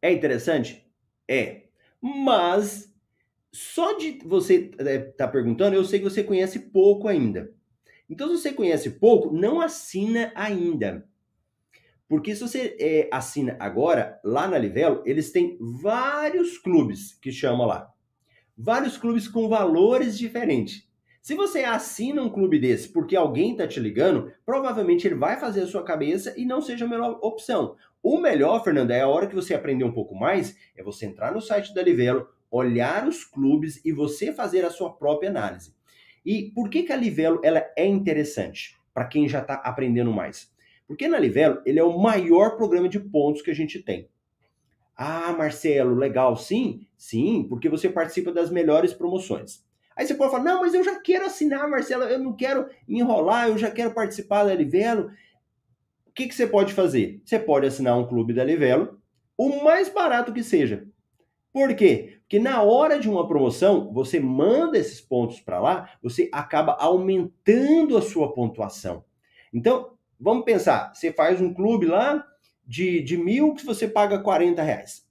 é 0.00 0.10
interessante? 0.10 0.90
É. 1.28 1.64
Mas 2.00 2.92
só 3.52 3.92
de 3.92 4.18
você 4.24 4.54
estar 4.54 4.90
é, 4.90 4.98
tá 4.98 5.28
perguntando, 5.28 5.76
eu 5.76 5.84
sei 5.84 6.00
que 6.00 6.08
você 6.08 6.24
conhece 6.24 6.58
pouco 6.58 7.06
ainda. 7.06 7.54
Então, 8.08 8.28
se 8.28 8.42
você 8.42 8.52
conhece 8.52 8.90
pouco, 8.92 9.32
não 9.32 9.60
assina 9.60 10.32
ainda. 10.34 11.06
Porque 12.12 12.34
se 12.34 12.42
você 12.42 12.76
é, 12.78 13.08
assina 13.10 13.56
agora, 13.58 14.20
lá 14.22 14.46
na 14.46 14.58
Livelo, 14.58 15.02
eles 15.06 15.32
têm 15.32 15.56
vários 15.58 16.58
clubes 16.58 17.14
que 17.14 17.32
chamam 17.32 17.66
lá. 17.66 17.90
Vários 18.54 18.98
clubes 18.98 19.26
com 19.26 19.48
valores 19.48 20.18
diferentes. 20.18 20.86
Se 21.22 21.34
você 21.34 21.60
assina 21.60 22.20
um 22.20 22.28
clube 22.28 22.58
desse 22.58 22.90
porque 22.90 23.16
alguém 23.16 23.52
está 23.52 23.66
te 23.66 23.80
ligando, 23.80 24.30
provavelmente 24.44 25.08
ele 25.08 25.14
vai 25.14 25.40
fazer 25.40 25.62
a 25.62 25.66
sua 25.66 25.84
cabeça 25.84 26.34
e 26.36 26.44
não 26.44 26.60
seja 26.60 26.84
a 26.84 26.88
melhor 26.88 27.18
opção. 27.22 27.76
O 28.02 28.18
melhor, 28.18 28.62
Fernando, 28.62 28.90
é 28.90 29.00
a 29.00 29.08
hora 29.08 29.26
que 29.26 29.34
você 29.34 29.54
aprender 29.54 29.84
um 29.84 29.92
pouco 29.94 30.14
mais, 30.14 30.54
é 30.76 30.82
você 30.82 31.06
entrar 31.06 31.32
no 31.32 31.40
site 31.40 31.72
da 31.72 31.82
Livelo, 31.82 32.28
olhar 32.50 33.08
os 33.08 33.24
clubes 33.24 33.82
e 33.86 33.90
você 33.90 34.34
fazer 34.34 34.66
a 34.66 34.70
sua 34.70 34.92
própria 34.92 35.30
análise. 35.30 35.74
E 36.26 36.52
por 36.54 36.68
que, 36.68 36.82
que 36.82 36.92
a 36.92 36.96
Livelo 36.96 37.40
ela 37.42 37.64
é 37.74 37.86
interessante 37.86 38.78
para 38.92 39.06
quem 39.06 39.26
já 39.26 39.38
está 39.38 39.54
aprendendo 39.54 40.12
mais? 40.12 40.51
Porque 40.92 41.08
na 41.08 41.18
Livelo 41.18 41.62
ele 41.64 41.78
é 41.78 41.82
o 41.82 41.98
maior 41.98 42.54
programa 42.58 42.86
de 42.86 43.00
pontos 43.00 43.40
que 43.40 43.50
a 43.50 43.54
gente 43.54 43.82
tem. 43.82 44.10
Ah, 44.94 45.32
Marcelo, 45.32 45.94
legal, 45.94 46.36
sim? 46.36 46.86
Sim, 46.98 47.46
porque 47.48 47.66
você 47.66 47.88
participa 47.88 48.30
das 48.30 48.50
melhores 48.50 48.92
promoções. 48.92 49.64
Aí 49.96 50.06
você 50.06 50.14
pode 50.14 50.32
falar, 50.32 50.44
não, 50.44 50.60
mas 50.60 50.74
eu 50.74 50.84
já 50.84 51.00
quero 51.00 51.24
assinar, 51.24 51.66
Marcelo, 51.66 52.04
eu 52.04 52.18
não 52.18 52.34
quero 52.34 52.68
enrolar, 52.86 53.48
eu 53.48 53.56
já 53.56 53.70
quero 53.70 53.94
participar 53.94 54.44
da 54.44 54.54
Livelo. 54.54 55.10
O 56.06 56.12
que, 56.14 56.28
que 56.28 56.34
você 56.34 56.46
pode 56.46 56.74
fazer? 56.74 57.22
Você 57.24 57.38
pode 57.38 57.66
assinar 57.66 57.98
um 57.98 58.06
clube 58.06 58.34
da 58.34 58.44
Livelo, 58.44 59.00
o 59.36 59.64
mais 59.64 59.88
barato 59.88 60.30
que 60.30 60.42
seja. 60.42 60.86
Por 61.54 61.74
quê? 61.74 62.18
Porque 62.20 62.38
na 62.38 62.62
hora 62.62 63.00
de 63.00 63.08
uma 63.08 63.26
promoção, 63.26 63.90
você 63.94 64.20
manda 64.20 64.76
esses 64.76 65.00
pontos 65.00 65.40
para 65.40 65.58
lá, 65.58 65.90
você 66.02 66.28
acaba 66.32 66.76
aumentando 66.78 67.96
a 67.96 68.02
sua 68.02 68.34
pontuação. 68.34 69.02
Então, 69.54 69.91
vamos 70.22 70.44
pensar, 70.44 70.94
você 70.94 71.12
faz 71.12 71.40
um 71.40 71.52
clube 71.52 71.86
lá 71.86 72.24
de, 72.64 73.02
de 73.02 73.16
mil 73.16 73.54
que 73.54 73.66
você 73.66 73.88
paga 73.88 74.20
40 74.20 74.62
reais. 74.62 75.04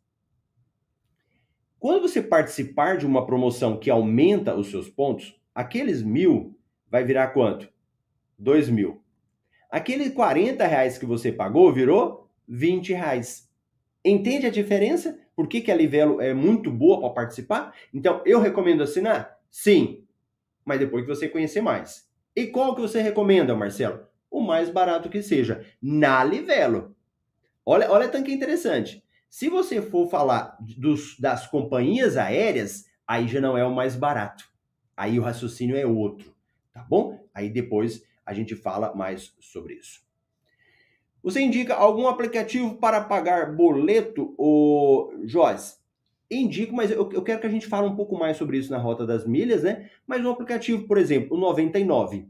Quando 1.78 2.08
você 2.08 2.22
participar 2.22 2.98
de 2.98 3.06
uma 3.06 3.26
promoção 3.26 3.78
que 3.78 3.90
aumenta 3.90 4.56
os 4.56 4.70
seus 4.70 4.90
pontos, 4.90 5.40
aqueles 5.54 6.02
mil 6.02 6.58
vai 6.90 7.04
virar 7.04 7.28
quanto? 7.30 7.70
Dois 8.38 8.70
mil. 8.70 9.04
Aqueles 9.70 10.14
40 10.14 10.66
reais 10.66 10.98
que 10.98 11.06
você 11.06 11.32
pagou 11.32 11.74
virou 11.74 12.30
20 12.48 12.94
reais. 12.94 13.50
Entende 14.04 14.48
a 14.48 14.52
diferença? 14.52 15.20
Por 15.36 15.48
que, 15.48 15.62
que 15.62 15.72
a 15.72 15.76
Livelo 15.76 16.22
é 16.22 16.34
muito 16.34 16.72
boa 16.72 17.00
para 17.00 17.10
participar? 17.10 17.74
Então, 17.94 18.22
eu 18.26 18.40
recomendo 18.40 18.84
assinar? 18.84 19.40
Sim, 19.50 20.06
mas 20.64 20.80
depois 20.80 21.04
que 21.04 21.10
você 21.10 21.28
conhecer 21.28 21.62
mais. 21.62 22.10
E 22.36 22.48
qual 22.48 22.76
que 22.76 22.82
você 22.82 23.02
recomenda, 23.02 23.56
Marcelo? 23.56 24.11
O 24.32 24.42
mais 24.42 24.70
barato 24.70 25.10
que 25.10 25.22
seja, 25.22 25.64
na 25.82 26.24
Livelo. 26.24 26.96
Olha, 27.64 27.92
olha 27.92 28.08
tanto 28.08 28.26
que 28.26 28.34
interessante. 28.34 29.04
Se 29.30 29.50
você 29.50 29.82
for 29.82 30.10
falar 30.10 30.58
dos, 30.60 31.20
das 31.20 31.46
companhias 31.48 32.18
aéreas, 32.18 32.86
aí 33.06 33.28
já 33.28 33.40
não 33.40 33.58
é 33.58 33.64
o 33.64 33.76
mais 33.76 33.96
barato. 33.96 34.50
Aí 34.96 35.20
o 35.20 35.22
raciocínio 35.22 35.76
é 35.76 35.86
outro, 35.86 36.34
tá 36.74 36.82
bom? 36.82 37.20
Aí 37.34 37.50
depois 37.50 38.04
a 38.26 38.34
gente 38.34 38.56
fala 38.56 38.96
mais 38.96 39.36
sobre 39.40 39.76
isso. 39.76 40.02
Você 41.24 41.40
indica 41.40 41.76
algum 41.76 42.08
aplicativo 42.08 42.76
para 42.78 43.02
pagar 43.02 43.56
boleto, 43.56 44.34
o 44.38 45.14
Joyce? 45.24 45.76
Indico, 46.30 46.74
mas 46.74 46.90
eu, 46.90 47.12
eu, 47.12 47.22
quero 47.22 47.42
que 47.42 47.48
a 47.48 47.50
gente 47.50 47.68
fale 47.68 47.88
um 47.88 47.96
pouco 47.96 48.18
mais 48.18 48.38
sobre 48.38 48.58
isso 48.58 48.72
na 48.72 48.78
Rota 48.78 49.06
das 49.06 49.28
Milhas, 49.28 49.64
né? 49.64 49.90
Mas 50.08 50.26
um 50.26 50.32
aplicativo, 50.32 50.88
por 50.88 50.98
exemplo, 50.98 51.38
o 51.38 51.40
99. 51.40 52.28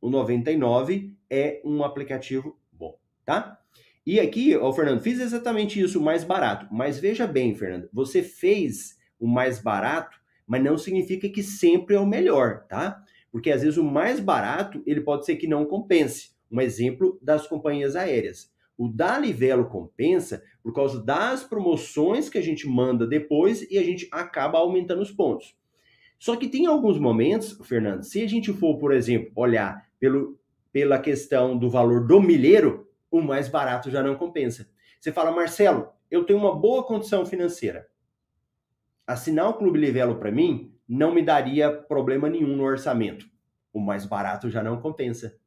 O 0.00 0.08
99 0.08 1.14
é 1.28 1.60
um 1.64 1.84
aplicativo 1.84 2.58
bom, 2.72 2.98
tá? 3.24 3.60
E 4.06 4.18
aqui, 4.18 4.56
o 4.56 4.72
Fernando, 4.72 5.00
fiz 5.00 5.20
exatamente 5.20 5.80
isso, 5.80 6.00
o 6.00 6.02
mais 6.02 6.24
barato. 6.24 6.66
Mas 6.70 6.98
veja 6.98 7.26
bem, 7.26 7.54
Fernando, 7.54 7.88
você 7.92 8.22
fez 8.22 8.96
o 9.18 9.26
mais 9.26 9.60
barato, 9.60 10.18
mas 10.46 10.64
não 10.64 10.78
significa 10.78 11.28
que 11.28 11.42
sempre 11.42 11.94
é 11.94 12.00
o 12.00 12.06
melhor, 12.06 12.66
tá? 12.66 13.04
Porque 13.30 13.50
às 13.50 13.62
vezes 13.62 13.76
o 13.76 13.84
mais 13.84 14.18
barato, 14.18 14.82
ele 14.86 15.02
pode 15.02 15.26
ser 15.26 15.36
que 15.36 15.46
não 15.46 15.66
compense. 15.66 16.30
Um 16.50 16.60
exemplo 16.60 17.18
das 17.22 17.46
companhias 17.46 17.94
aéreas. 17.94 18.50
O 18.76 18.88
da 18.88 19.18
Livelo 19.18 19.66
compensa 19.66 20.42
por 20.62 20.74
causa 20.74 21.04
das 21.04 21.44
promoções 21.44 22.28
que 22.28 22.38
a 22.38 22.42
gente 22.42 22.66
manda 22.66 23.06
depois 23.06 23.62
e 23.70 23.78
a 23.78 23.82
gente 23.84 24.08
acaba 24.10 24.58
aumentando 24.58 25.02
os 25.02 25.12
pontos. 25.12 25.54
Só 26.18 26.34
que 26.34 26.48
tem 26.48 26.66
alguns 26.66 26.98
momentos, 26.98 27.58
Fernando, 27.62 28.02
se 28.02 28.22
a 28.22 28.26
gente 28.26 28.52
for, 28.52 28.78
por 28.78 28.92
exemplo, 28.92 29.30
olhar 29.36 29.86
pelo, 30.00 30.40
pela 30.72 30.98
questão 30.98 31.56
do 31.56 31.70
valor 31.70 32.06
do 32.06 32.20
milheiro, 32.20 32.88
o 33.10 33.20
mais 33.20 33.48
barato 33.48 33.90
já 33.90 34.02
não 34.02 34.16
compensa. 34.16 34.68
Você 34.98 35.12
fala, 35.12 35.30
Marcelo, 35.30 35.88
eu 36.10 36.24
tenho 36.24 36.38
uma 36.38 36.54
boa 36.54 36.82
condição 36.82 37.24
financeira. 37.24 37.86
Assinar 39.06 39.48
o 39.48 39.54
Clube 39.54 39.78
Livelo 39.78 40.16
para 40.16 40.32
mim 40.32 40.74
não 40.88 41.14
me 41.14 41.22
daria 41.22 41.70
problema 41.70 42.28
nenhum 42.28 42.56
no 42.56 42.64
orçamento. 42.64 43.26
O 43.72 43.80
mais 43.80 44.04
barato 44.04 44.50
já 44.50 44.62
não 44.62 44.80
compensa. 44.80 45.38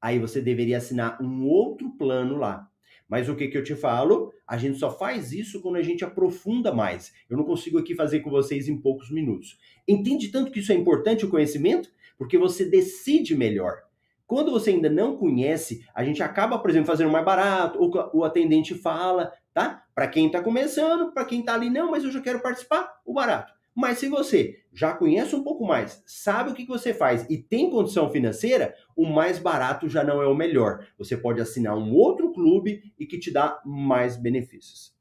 Aí 0.00 0.18
você 0.18 0.40
deveria 0.40 0.76
assinar 0.76 1.20
um 1.20 1.46
outro 1.46 1.90
plano 1.96 2.36
lá. 2.36 2.68
Mas 3.08 3.28
o 3.28 3.34
que, 3.34 3.48
que 3.48 3.56
eu 3.56 3.64
te 3.64 3.74
falo? 3.74 4.32
A 4.46 4.56
gente 4.56 4.78
só 4.78 4.90
faz 4.90 5.32
isso 5.32 5.62
quando 5.62 5.76
a 5.76 5.82
gente 5.82 6.04
aprofunda 6.04 6.72
mais. 6.72 7.12
Eu 7.28 7.36
não 7.36 7.44
consigo 7.44 7.78
aqui 7.78 7.94
fazer 7.94 8.20
com 8.20 8.30
vocês 8.30 8.68
em 8.68 8.76
poucos 8.76 9.10
minutos. 9.10 9.58
Entende 9.86 10.28
tanto 10.28 10.52
que 10.52 10.60
isso 10.60 10.72
é 10.72 10.74
importante 10.74 11.24
o 11.24 11.30
conhecimento? 11.30 11.90
Porque 12.18 12.36
você 12.36 12.64
decide 12.64 13.34
melhor. 13.36 13.82
Quando 14.26 14.50
você 14.50 14.70
ainda 14.70 14.90
não 14.90 15.16
conhece, 15.16 15.86
a 15.94 16.04
gente 16.04 16.22
acaba, 16.22 16.58
por 16.58 16.68
exemplo, 16.68 16.88
fazendo 16.88 17.10
mais 17.10 17.24
barato, 17.24 17.80
ou 17.80 17.90
o 18.12 18.24
atendente 18.24 18.74
fala, 18.74 19.32
tá? 19.54 19.84
Para 19.94 20.06
quem 20.06 20.26
está 20.26 20.42
começando, 20.42 21.12
para 21.12 21.24
quem 21.24 21.40
está 21.40 21.54
ali, 21.54 21.70
não, 21.70 21.90
mas 21.90 22.04
eu 22.04 22.10
já 22.10 22.20
quero 22.20 22.40
participar, 22.40 23.00
o 23.06 23.14
barato. 23.14 23.54
Mas 23.74 23.98
se 23.98 24.08
você 24.08 24.60
já 24.72 24.92
conhece 24.92 25.34
um 25.34 25.42
pouco 25.42 25.64
mais, 25.64 26.02
sabe 26.04 26.50
o 26.50 26.54
que 26.54 26.66
você 26.66 26.92
faz 26.92 27.24
e 27.30 27.38
tem 27.38 27.70
condição 27.70 28.10
financeira, 28.10 28.74
o 28.94 29.06
mais 29.06 29.38
barato 29.38 29.88
já 29.88 30.02
não 30.04 30.20
é 30.20 30.26
o 30.26 30.34
melhor. 30.34 30.84
Você 30.98 31.16
pode 31.16 31.40
assinar 31.40 31.78
um 31.78 31.94
outro 31.94 32.32
clube 32.32 32.92
e 32.98 33.06
que 33.06 33.18
te 33.18 33.30
dá 33.30 33.62
mais 33.64 34.16
benefícios. 34.16 34.92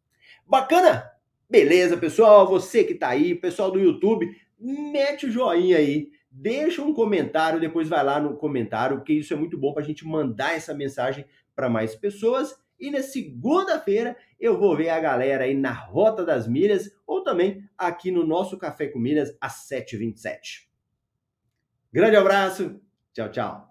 Bacana? 0.45 1.11
Beleza, 1.49 1.97
pessoal? 1.97 2.47
Você 2.47 2.83
que 2.83 2.93
está 2.93 3.09
aí, 3.09 3.33
pessoal 3.33 3.71
do 3.71 3.79
YouTube, 3.79 4.29
mete 4.59 5.25
o 5.25 5.31
joinha 5.31 5.77
aí 5.77 6.11
deixa 6.39 6.81
um 6.81 6.93
comentário, 6.93 7.59
depois 7.59 7.89
vai 7.89 8.03
lá 8.03 8.19
no 8.19 8.37
comentário, 8.37 8.97
porque 8.97 9.13
isso 9.13 9.33
é 9.33 9.37
muito 9.37 9.57
bom 9.57 9.73
para 9.73 9.81
a 9.81 9.85
gente 9.85 10.05
mandar 10.05 10.53
essa 10.53 10.73
mensagem 10.73 11.25
para 11.55 11.69
mais 11.69 11.95
pessoas. 11.95 12.55
E 12.79 12.91
na 12.91 13.01
segunda-feira 13.01 14.15
eu 14.39 14.57
vou 14.57 14.77
ver 14.77 14.89
a 14.89 14.99
galera 14.99 15.45
aí 15.45 15.55
na 15.55 15.71
Rota 15.71 16.23
das 16.23 16.47
Milhas 16.47 16.91
ou 17.07 17.23
também 17.23 17.67
aqui 17.75 18.11
no 18.11 18.25
nosso 18.25 18.57
Café 18.57 18.87
com 18.87 18.99
Milhas 18.99 19.35
às 19.41 19.67
7h27. 19.67 20.67
Grande 21.91 22.15
abraço, 22.15 22.79
tchau, 23.13 23.31
tchau. 23.31 23.66